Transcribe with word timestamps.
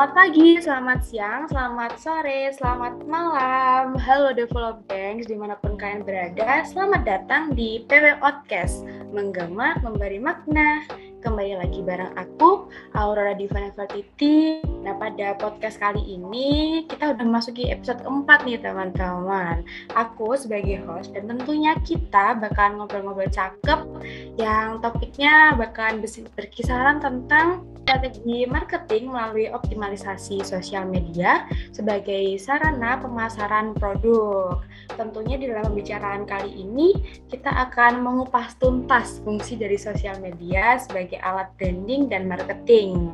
Selamat 0.00 0.16
pagi, 0.16 0.50
selamat 0.56 1.00
siang, 1.04 1.42
selamat 1.44 1.92
sore, 2.00 2.48
selamat 2.56 3.04
malam. 3.04 4.00
Halo 4.00 4.32
Develop 4.32 4.80
Gangs 4.88 5.28
di 5.28 5.36
mana 5.36 5.60
pun 5.60 5.76
kalian 5.76 6.08
berada. 6.08 6.64
Selamat 6.64 7.04
datang 7.04 7.52
di 7.52 7.84
PW 7.84 8.16
Podcast, 8.16 8.80
menggema, 9.12 9.76
memberi 9.84 10.16
makna. 10.16 10.88
Kembali 11.20 11.52
lagi 11.52 11.84
bareng 11.84 12.16
aku, 12.16 12.72
Aurora 12.96 13.36
Divana 13.36 13.68
Vertiti. 13.76 14.64
Nah, 14.80 14.96
pada 14.96 15.36
podcast 15.36 15.76
kali 15.76 16.00
ini, 16.00 16.80
kita 16.88 17.12
udah 17.12 17.26
masuki 17.28 17.68
episode 17.68 18.00
keempat 18.00 18.48
nih, 18.48 18.56
teman-teman. 18.56 19.60
Aku 19.92 20.32
sebagai 20.32 20.80
host, 20.88 21.12
dan 21.12 21.28
tentunya 21.28 21.76
kita 21.84 22.40
bakalan 22.40 22.80
ngobrol-ngobrol 22.80 23.28
cakep 23.28 23.84
yang 24.40 24.80
topiknya 24.80 25.52
bakalan 25.60 26.00
berkisaran 26.40 27.04
tentang 27.04 27.68
strategi 27.90 28.46
marketing 28.46 29.10
melalui 29.10 29.50
optimalisasi 29.50 30.46
sosial 30.46 30.86
media 30.86 31.42
sebagai 31.74 32.38
sarana 32.38 33.02
pemasaran 33.02 33.74
produk. 33.74 34.62
Tentunya 34.94 35.34
di 35.34 35.50
dalam 35.50 35.74
pembicaraan 35.74 36.22
kali 36.22 36.54
ini 36.54 36.94
kita 37.26 37.50
akan 37.50 38.06
mengupas 38.06 38.54
tuntas 38.62 39.18
fungsi 39.26 39.58
dari 39.58 39.74
sosial 39.74 40.22
media 40.22 40.78
sebagai 40.78 41.18
alat 41.18 41.50
branding 41.58 42.06
dan 42.06 42.30
marketing. 42.30 43.10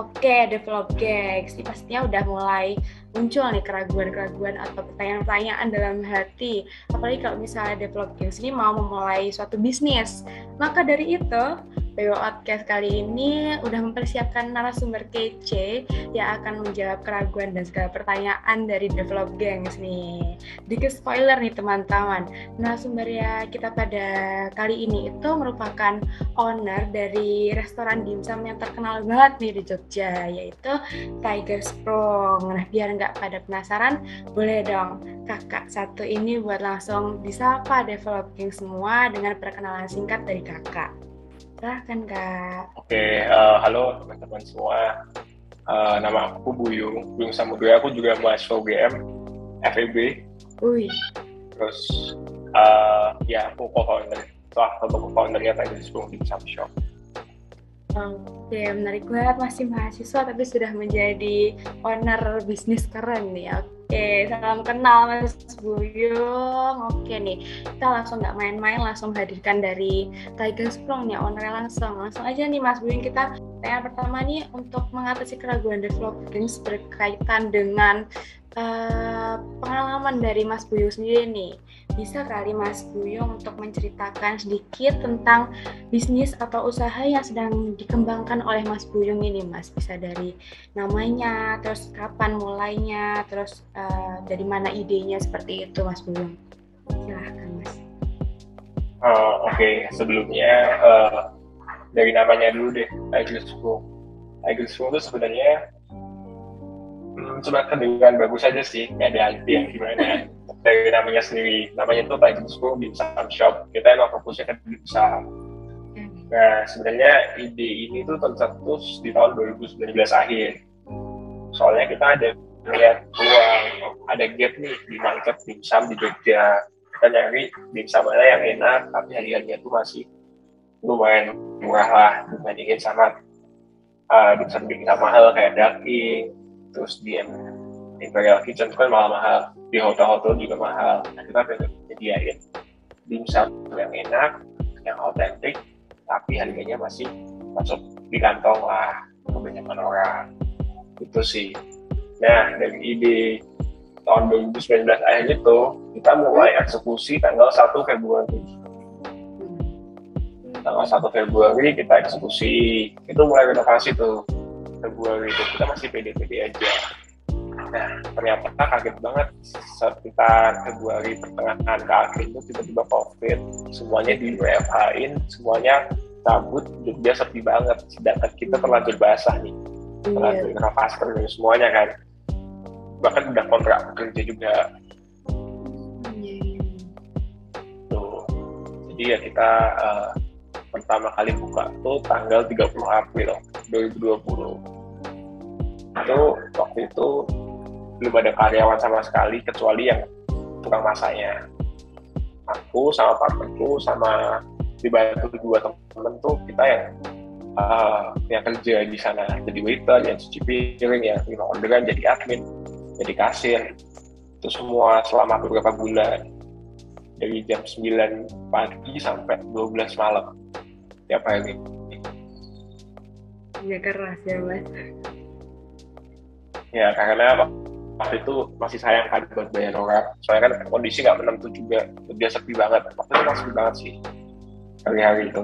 Oke, 0.00 0.48
develop 0.48 0.96
gigs, 0.96 1.52
ini 1.60 1.68
pastinya 1.68 2.08
udah 2.08 2.22
mulai 2.24 2.72
muncul 3.12 3.44
nih 3.52 3.60
keraguan-keraguan 3.68 4.56
atau 4.56 4.80
pertanyaan-pertanyaan 4.80 5.68
dalam 5.68 6.00
hati. 6.00 6.64
Apalagi 6.88 7.20
kalau 7.20 7.36
misalnya 7.36 7.84
develop 7.84 8.16
gigs 8.16 8.40
ini 8.40 8.48
mau 8.48 8.72
memulai 8.72 9.28
suatu 9.28 9.60
bisnis. 9.60 10.24
Maka 10.56 10.88
dari 10.88 11.20
itu, 11.20 11.44
PW 11.96 12.12
Podcast 12.12 12.68
kali 12.68 13.00
ini 13.00 13.56
udah 13.64 13.80
mempersiapkan 13.80 14.52
narasumber 14.52 15.08
kece 15.08 15.88
yang 16.12 16.36
akan 16.36 16.60
menjawab 16.60 17.00
keraguan 17.08 17.56
dan 17.56 17.64
segala 17.64 17.88
pertanyaan 17.88 18.68
dari 18.68 18.92
Develop 18.92 19.32
Gangs 19.40 19.80
nih. 19.80 20.36
Dikit 20.68 20.92
spoiler 20.92 21.40
nih 21.40 21.56
teman-teman, 21.56 22.28
narasumber 22.60 23.08
ya 23.08 23.48
kita 23.48 23.72
pada 23.72 24.06
kali 24.52 24.84
ini 24.84 25.08
itu 25.08 25.28
merupakan 25.40 25.96
owner 26.36 26.84
dari 26.92 27.56
restoran 27.56 28.04
dimsum 28.04 28.44
yang 28.44 28.60
terkenal 28.60 29.00
banget 29.00 29.32
nih 29.40 29.52
di 29.56 29.62
Jogja, 29.64 30.28
yaitu 30.28 30.72
Tiger 31.24 31.64
Sprung. 31.64 32.52
Nah 32.52 32.68
biar 32.68 32.92
nggak 32.92 33.16
pada 33.16 33.40
penasaran, 33.48 34.04
boleh 34.36 34.60
dong 34.68 35.00
kakak 35.24 35.72
satu 35.72 36.04
ini 36.04 36.36
buat 36.44 36.60
langsung 36.60 37.24
disapa 37.24 37.88
Develop 37.88 38.36
Gangs 38.36 38.60
semua 38.60 39.08
dengan 39.08 39.32
perkenalan 39.40 39.88
singkat 39.88 40.28
dari 40.28 40.44
kakak. 40.44 40.92
Silahkan 41.56 42.00
Kak. 42.04 42.64
Oke, 42.76 42.92
okay, 42.92 43.24
uh, 43.32 43.32
eh, 43.32 43.56
halo 43.64 43.96
teman-teman 44.04 44.42
semua. 44.44 45.08
Uh, 45.64 45.96
nama 46.04 46.36
aku 46.36 46.52
Buyung, 46.52 47.16
Buyung 47.16 47.32
Samudra. 47.32 47.80
Aku 47.80 47.88
juga 47.96 48.12
mahasiswa 48.20 48.60
UGM, 48.60 48.94
FEB. 49.64 49.96
Terus, 51.56 51.78
uh, 52.52 53.16
ya 53.24 53.48
aku 53.56 53.72
co-founder. 53.72 54.20
Salah 54.52 54.72
satu 54.84 55.08
co-foundernya 55.08 55.56
tadi 55.56 55.80
sebelum 55.80 56.12
di 56.12 56.20
Shop. 56.28 56.68
Oke, 57.96 58.62
menarik 58.76 59.08
banget 59.08 59.40
masih 59.40 59.64
mahasiswa 59.72 60.28
tapi 60.28 60.44
sudah 60.44 60.68
menjadi 60.76 61.56
owner 61.80 62.44
bisnis 62.44 62.84
keren 62.84 63.32
nih. 63.32 63.56
Oke, 63.56 63.75
salam 64.26 64.66
kenal 64.66 65.06
Mas 65.06 65.38
Buyung. 65.62 66.76
Oke 66.90 67.16
nih, 67.18 67.42
kita 67.62 67.86
langsung 67.86 68.18
nggak 68.18 68.34
main-main, 68.34 68.82
langsung 68.82 69.14
hadirkan 69.14 69.62
dari 69.62 70.10
Tiger 70.34 70.70
Sprung 70.70 71.06
nih, 71.06 71.18
ownernya 71.18 71.66
langsung. 71.66 71.94
Langsung 71.94 72.26
aja 72.26 72.46
nih 72.46 72.58
Mas 72.58 72.82
Buyung, 72.82 73.02
kita 73.02 73.38
yang 73.62 73.82
pertama 73.86 74.22
nih 74.26 74.46
untuk 74.50 74.86
mengatasi 74.90 75.38
keraguan 75.38 75.82
developing 75.82 76.50
berkaitan 76.62 77.54
dengan 77.54 78.06
uh, 78.56 79.36
pengalaman 79.60 80.18
dari 80.18 80.42
Mas 80.42 80.64
Buyung 80.66 80.90
sendiri 80.90 81.28
nih. 81.28 81.54
Bisa 81.94 82.26
kali 82.26 82.52
Mas 82.52 82.84
Buyung 82.92 83.40
untuk 83.40 83.56
menceritakan 83.56 84.36
sedikit 84.36 85.00
tentang 85.00 85.54
bisnis 85.88 86.36
atau 86.36 86.68
usaha 86.68 87.00
yang 87.04 87.24
sedang 87.24 87.72
dikembangkan 87.78 88.42
oleh 88.44 88.66
Mas 88.66 88.84
Buyung 88.88 89.22
ini 89.22 89.46
Mas? 89.46 89.72
Bisa 89.72 89.96
dari 89.96 90.36
namanya 90.76 91.62
terus 91.62 91.88
kapan 91.96 92.36
mulainya 92.36 93.24
terus 93.30 93.64
uh, 93.78 94.20
dari 94.28 94.44
mana 94.44 94.68
idenya 94.68 95.20
seperti 95.22 95.68
itu 95.70 95.80
Mas 95.86 96.02
Buyung 96.04 96.36
silahkan 96.90 97.48
Mas. 97.60 97.72
Uh, 99.00 99.44
oke 99.46 99.56
okay. 99.56 99.86
sebelumnya 99.94 100.52
uh, 100.82 101.20
dari 101.96 102.12
namanya 102.12 102.52
dulu 102.52 102.76
deh 102.76 102.88
Tiger 103.12 103.40
Spoon 103.44 103.80
Tiger 104.44 104.66
Spoon 104.68 104.92
itu 104.96 105.00
sebenarnya 105.04 105.75
hmm, 107.36 107.44
cuma 107.44 107.68
kedengaran 107.68 108.16
bagus 108.16 108.42
aja 108.48 108.62
sih 108.64 108.88
nggak 108.96 109.12
ada 109.12 109.20
arti 109.36 109.50
yang 109.52 109.66
gimana 109.70 110.26
dari 110.66 110.90
namanya 110.90 111.22
sendiri. 111.22 111.70
Namanya 111.78 112.10
itu 112.10 112.16
Tiger 112.18 112.46
School 112.50 112.74
Dimsum 112.82 113.28
Shop. 113.30 113.70
Kita 113.70 113.86
emang 113.94 114.10
fokusnya 114.10 114.50
ke 114.50 114.54
dimsum 114.66 115.46
nah 116.26 116.66
sebenarnya 116.66 117.38
ide 117.38 117.86
ini 117.86 118.02
tuh 118.02 118.18
tercetus 118.18 118.98
di 118.98 119.14
tahun 119.14 119.38
2019 119.38 119.94
akhir. 119.94 120.50
Soalnya 121.54 121.86
kita 121.86 122.06
ada 122.18 122.28
lihat 122.66 123.06
peluang 123.14 123.64
ada 124.10 124.24
gap 124.34 124.52
nih 124.58 124.74
di 124.90 124.96
market 124.98 125.36
dimsum 125.46 125.86
di 125.86 125.94
Jogja. 126.02 126.66
Kita 126.66 127.06
nyari 127.14 127.46
dimsum 127.70 128.02
mana 128.02 128.24
yang 128.26 128.42
enak 128.58 128.80
tapi 128.90 129.10
harganya 129.14 129.56
tuh 129.62 129.70
masih 129.70 130.04
lumayan 130.82 131.32
murah 131.62 131.88
lah 131.88 132.12
dibandingin 132.34 132.82
sama 132.82 133.22
uh, 134.10 134.32
dimsum 134.42 134.66
dimsum 134.66 134.98
mahal 134.98 135.30
kayak 135.30 135.54
daging 135.54 136.35
terus 136.76 137.00
di 137.00 137.16
Imperial 138.04 138.44
Kitchen 138.44 138.68
kan 138.76 138.92
malah 138.92 139.08
mahal. 139.08 139.40
Di 139.72 139.80
hotel-hotel 139.80 140.36
juga 140.36 140.60
mahal. 140.60 141.00
Nah, 141.16 141.24
kita 141.24 141.40
pengen 141.48 141.72
menyediain 141.88 142.36
dimsum 143.08 143.48
yang 143.72 143.90
enak 143.94 144.44
yang 144.84 144.98
autentik 144.98 145.54
tapi 146.06 146.38
harganya 146.38 146.78
masih 146.78 147.06
masuk 147.54 147.80
di 148.12 148.18
kantong 148.20 148.60
lah 148.62 149.02
kebanyakan 149.26 149.78
orang. 149.80 150.24
Itu 151.02 151.22
sih. 151.24 151.50
Nah 152.22 152.54
dari 152.56 152.78
ide 152.78 153.18
tahun 154.06 154.30
2019 154.54 154.86
akhir 154.86 155.26
itu 155.34 155.58
kita 155.98 156.12
mulai 156.14 156.54
eksekusi 156.62 157.18
tanggal 157.18 157.50
1 157.50 157.74
Februari. 157.82 158.40
Tanggal 160.62 160.86
1 160.86 161.14
Februari 161.14 161.74
kita 161.74 161.94
eksekusi. 162.06 162.54
Itu 163.10 163.22
mulai 163.26 163.50
renovasi 163.50 163.94
tuh 163.98 164.22
Februari 164.82 165.28
itu 165.32 165.42
kita 165.56 165.64
masih 165.68 165.88
pede-pede 165.92 166.36
aja 166.52 166.70
Nah, 167.56 167.98
ternyata 168.14 168.46
kaget 168.54 168.96
banget 169.02 169.28
sekitar 169.80 170.62
Februari 170.62 171.18
pertengahan 171.18 171.80
ke 171.82 171.92
akhir 171.92 172.22
itu 172.30 172.38
tiba-tiba 172.52 172.82
COVID, 172.86 173.38
semuanya 173.74 174.14
di 174.14 174.38
WFH-in, 174.38 175.12
semuanya 175.26 175.90
cabut, 176.22 176.64
Jogja 176.86 177.12
sepi 177.16 177.42
banget. 177.42 177.78
Sedangkan 177.90 178.30
kita 178.38 178.56
terlanjur 178.62 178.96
basah 179.02 179.36
nih, 179.42 179.50
iya. 179.50 180.14
terlanjur 180.14 180.48
masker 180.78 181.08
dan 181.18 181.28
semuanya 181.28 181.68
kan. 181.74 181.88
Bahkan 183.02 183.22
udah 183.34 183.44
kontrak 183.50 183.80
kerja 183.98 184.22
juga. 184.22 184.54
Tuh. 187.90 188.22
Jadi 188.94 189.02
ya 189.04 189.18
kita 189.20 189.48
uh, 189.80 190.10
pertama 190.70 191.08
kali 191.18 191.32
buka 191.34 191.68
tuh 191.82 191.98
tanggal 192.06 192.40
30 192.46 192.72
April 192.88 193.30
2020 193.70 194.76
itu 196.06 196.20
waktu 196.54 196.78
itu 196.86 197.08
belum 197.98 198.14
ada 198.20 198.32
karyawan 198.36 198.78
sama 198.78 199.00
sekali 199.00 199.40
kecuali 199.42 199.88
yang 199.88 200.04
tukang 200.60 200.84
masaknya. 200.84 201.48
Aku 202.46 202.94
sama 202.94 203.18
partnerku 203.18 203.80
sama 203.82 204.44
dibantu 204.78 205.34
dua 205.42 205.58
temen 205.90 206.14
tuh 206.22 206.36
kita 206.46 206.62
yang 206.62 206.84
uh, 207.58 208.14
yang 208.30 208.42
kerja 208.44 208.86
di 208.86 208.98
sana. 209.00 209.26
Jadi 209.48 209.58
waiter 209.64 210.04
yang 210.04 210.16
cuci 210.20 210.38
piring 210.46 211.02
yang 211.02 211.18
terima 211.26 211.48
orderan 211.50 211.88
jadi 211.88 212.14
admin 212.14 212.44
jadi 213.02 213.12
kasir. 213.16 213.60
Itu 214.38 214.48
semua 214.52 215.02
selama 215.08 215.42
beberapa 215.42 215.74
bulan. 215.74 216.32
Dari 217.16 217.40
jam 217.48 217.64
9 217.64 218.52
pagi 218.52 219.00
sampai 219.00 219.40
12 219.48 219.72
malam 219.96 220.36
tiap 221.08 221.24
hari 221.24 221.56
ya 223.66 223.78
keras 223.82 224.18
ya 224.22 224.38
mas? 224.40 224.62
Ya 226.70 226.88
karena 226.94 227.46
waktu 227.96 228.20
itu 228.20 228.34
masih 228.60 228.78
sayang 228.78 229.08
kan 229.10 229.26
buat 229.32 229.48
bayar 229.50 229.74
orang. 229.74 230.04
Soalnya 230.22 230.42
kan 230.48 230.52
kondisi 230.70 231.02
nggak 231.02 231.18
menentu 231.18 231.48
juga. 231.50 231.88
Dia 232.16 232.28
sepi 232.30 232.52
banget. 232.54 232.86
Waktu 232.94 233.12
itu 233.12 233.24
masih 233.26 233.46
banget 233.56 233.74
sih. 233.80 233.92
Hari-hari 234.86 235.22
itu. 235.34 235.42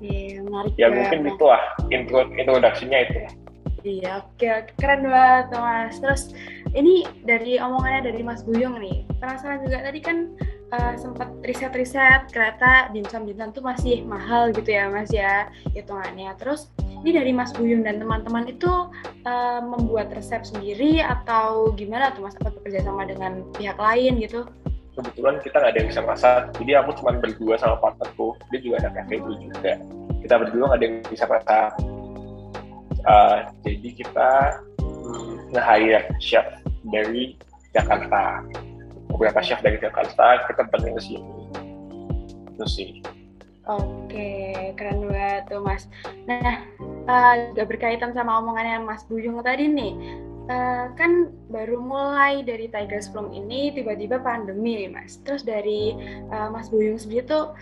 Iya, 0.00 0.44
menarik 0.44 0.72
ya 0.76 0.88
mungkin 0.92 1.18
itu 1.24 1.44
lah 1.44 1.62
intro 1.88 2.20
introduksinya 2.36 2.98
itu. 3.04 3.20
Iya, 3.86 4.24
oke, 4.24 4.72
keren 4.80 5.06
banget 5.06 5.46
Mas. 5.56 5.96
Terus 6.02 6.22
ini 6.74 7.06
dari 7.22 7.56
omongannya 7.60 8.12
dari 8.12 8.20
Mas 8.24 8.42
Buyung 8.42 8.82
nih, 8.82 9.06
penasaran 9.22 9.62
juga. 9.62 9.84
Tadi 9.86 10.00
kan 10.02 10.16
uh, 10.72 10.94
sempat 10.98 11.28
riset-riset 11.46 12.30
kereta 12.30 12.90
dimsum 12.90 13.28
tuh 13.54 13.62
masih 13.62 14.02
mahal 14.06 14.50
gitu 14.50 14.74
ya 14.74 14.90
Mas 14.90 15.10
ya 15.14 15.50
hitungannya. 15.74 16.34
Terus 16.40 16.70
ini 17.04 17.14
dari 17.14 17.30
Mas 17.30 17.54
Buyung 17.54 17.86
dan 17.86 18.02
teman-teman 18.02 18.50
itu 18.50 18.90
uh, 19.26 19.60
membuat 19.62 20.10
resep 20.10 20.42
sendiri 20.42 21.02
atau 21.02 21.70
gimana 21.76 22.10
tuh 22.14 22.26
Mas? 22.26 22.34
Apa 22.40 22.50
bekerja 22.50 22.82
sama 22.82 23.06
dengan 23.06 23.46
pihak 23.54 23.78
lain 23.78 24.18
gitu? 24.18 24.48
Kebetulan 24.96 25.44
kita 25.44 25.60
nggak 25.60 25.72
ada 25.76 25.78
yang 25.84 25.90
bisa 25.92 26.02
masak, 26.08 26.40
jadi 26.56 26.72
aku 26.80 26.90
cuma 26.96 27.20
berdua 27.20 27.54
sama 27.60 27.76
partnerku. 27.76 28.32
Dia 28.48 28.60
juga 28.64 28.76
ada 28.80 28.90
cafe 28.96 29.20
itu 29.20 29.32
juga. 29.44 29.76
Kita 30.24 30.34
berdua 30.40 30.64
nggak 30.72 30.78
ada 30.80 30.86
yang 30.88 30.96
bisa 31.04 31.24
masak. 31.28 31.70
Uh, 33.06 33.38
jadi 33.62 33.88
kita 34.02 34.30
hmm, 34.82 35.52
nge-hire 35.54 36.10
chef 36.18 36.48
dari 36.88 37.36
Jakarta. 37.76 38.40
Beberapa 39.10 39.40
chef 39.42 39.62
dari 39.62 39.78
Jakarta 39.80 40.44
kita 40.50 40.62
pengen 40.70 40.94
ke 40.96 41.02
sini. 41.02 41.32
Itu 42.56 42.64
sih. 42.66 42.90
Oke, 43.66 44.30
keren 44.78 45.10
banget 45.10 45.50
tuh 45.50 45.58
Mas. 45.58 45.90
Nah, 46.30 46.62
uh, 47.10 47.66
berkaitan 47.66 48.14
sama 48.14 48.38
omongannya 48.38 48.78
Mas 48.86 49.02
Buyung 49.10 49.42
tadi 49.42 49.66
nih. 49.66 49.94
Uh, 50.46 50.94
kan 50.94 51.34
baru 51.50 51.82
mulai 51.82 52.46
dari 52.46 52.70
Tigers 52.70 53.10
Plum 53.10 53.34
ini 53.34 53.74
tiba-tiba 53.74 54.22
pandemi 54.22 54.86
Mas. 54.86 55.18
Terus 55.26 55.42
dari 55.42 55.98
uh, 56.30 56.46
Mas 56.54 56.70
Buyung 56.70 56.94
sendiri 56.94 57.26
tuh 57.26 57.58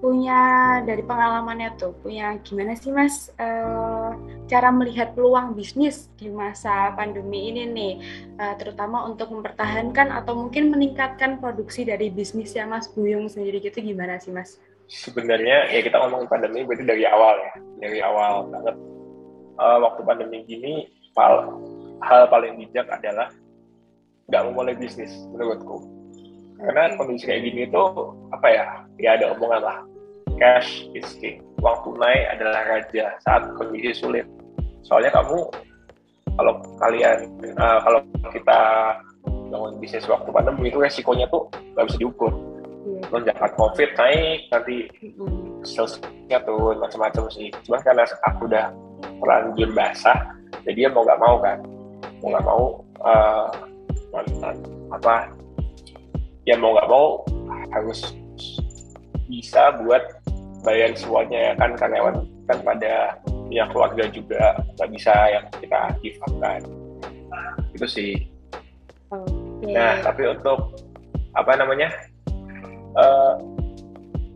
punya 0.00 0.40
dari 0.88 1.04
pengalamannya 1.04 1.76
tuh 1.76 1.92
punya 2.00 2.40
gimana 2.40 2.72
sih 2.72 2.88
Mas 2.88 3.28
uh, 3.36 4.16
cara 4.48 4.72
melihat 4.72 5.12
peluang 5.12 5.52
bisnis 5.52 6.08
di 6.16 6.32
masa 6.32 6.96
pandemi 6.96 7.52
ini 7.52 7.68
nih? 7.68 7.94
Uh, 8.40 8.54
terutama 8.56 9.04
untuk 9.04 9.28
mempertahankan 9.28 10.08
atau 10.08 10.34
mungkin 10.34 10.72
meningkatkan 10.72 11.36
produksi 11.38 11.84
dari 11.84 12.08
bisnisnya 12.08 12.64
Mas 12.64 12.88
Buyung 12.88 13.28
sendiri 13.28 13.60
gitu 13.60 13.84
gimana 13.84 14.16
sih 14.16 14.32
Mas? 14.32 14.56
sebenarnya 14.90 15.70
ya 15.70 15.80
kita 15.86 16.02
ngomong 16.02 16.26
pandemi 16.26 16.66
berarti 16.66 16.82
dari 16.82 17.06
awal 17.06 17.38
ya 17.38 17.54
dari 17.78 17.98
awal 18.02 18.50
banget. 18.50 18.76
Uh, 19.60 19.78
waktu 19.86 20.00
pandemi 20.02 20.42
gini 20.48 20.88
hal 21.14 21.52
hal 22.02 22.26
paling 22.32 22.58
bijak 22.58 22.88
adalah 22.90 23.30
nggak 24.26 24.42
memulai 24.50 24.74
bisnis 24.74 25.12
menurutku 25.30 25.99
karena 26.60 26.92
kondisi 26.96 27.24
kayak 27.24 27.42
gini 27.48 27.62
tuh 27.72 28.12
apa 28.32 28.46
ya 28.52 28.64
ya 29.00 29.10
ada 29.16 29.32
omongan 29.36 29.62
lah. 29.64 29.78
Cash 30.36 30.88
is 30.96 31.08
king. 31.20 31.44
Uang 31.60 31.76
tunai 31.84 32.28
adalah 32.32 32.64
raja 32.64 33.16
saat 33.24 33.44
kondisi 33.56 33.92
sulit. 33.96 34.24
Soalnya 34.84 35.12
kamu 35.12 35.48
kalau 36.36 36.52
kalian 36.80 37.28
uh, 37.60 37.78
kalau 37.84 38.00
kita 38.32 38.58
bangun 39.50 39.76
bisnis 39.82 40.06
waktu 40.06 40.30
pandemi 40.30 40.70
itu 40.70 40.78
resikonya 40.80 41.26
tuh 41.28 41.48
nggak 41.76 41.84
bisa 41.88 41.98
diukur. 42.00 42.32
Lonjakan 43.12 43.52
covid 43.56 43.90
naik 43.96 44.48
nanti 44.48 44.88
salesnya 45.64 46.38
turun 46.44 46.80
macam-macam 46.80 47.28
sih. 47.28 47.52
Cuma 47.68 47.80
karena 47.84 48.04
aku 48.04 48.48
udah 48.48 48.72
terlanjur 49.20 49.68
basah 49.76 50.16
jadi 50.64 50.88
ya 50.88 50.90
mau 50.92 51.04
nggak 51.04 51.20
mau 51.20 51.36
kan. 51.40 51.58
Mau 52.20 52.28
nggak 52.32 52.46
mau 52.46 52.64
uh, 53.04 53.48
apa 54.90 55.39
ya 56.50 56.58
mau 56.58 56.74
nggak 56.74 56.90
mau 56.90 57.22
harus 57.70 58.10
bisa 59.30 59.78
buat 59.78 60.02
bayar 60.66 60.90
semuanya 60.98 61.38
ya 61.38 61.52
kan 61.54 61.78
karyawan 61.78 62.26
kan 62.50 62.58
pada 62.66 63.14
punya 63.22 63.64
keluarga 63.70 64.04
juga 64.10 64.58
nggak 64.74 64.90
bisa 64.90 65.14
yang 65.30 65.46
kita 65.62 65.80
give 66.02 66.18
kan 66.42 66.62
itu 67.70 67.86
sih. 67.86 68.12
Okay. 69.10 69.74
nah 69.74 70.02
tapi 70.02 70.26
untuk 70.26 70.74
apa 71.38 71.54
namanya 71.54 71.90
uh, 72.98 73.38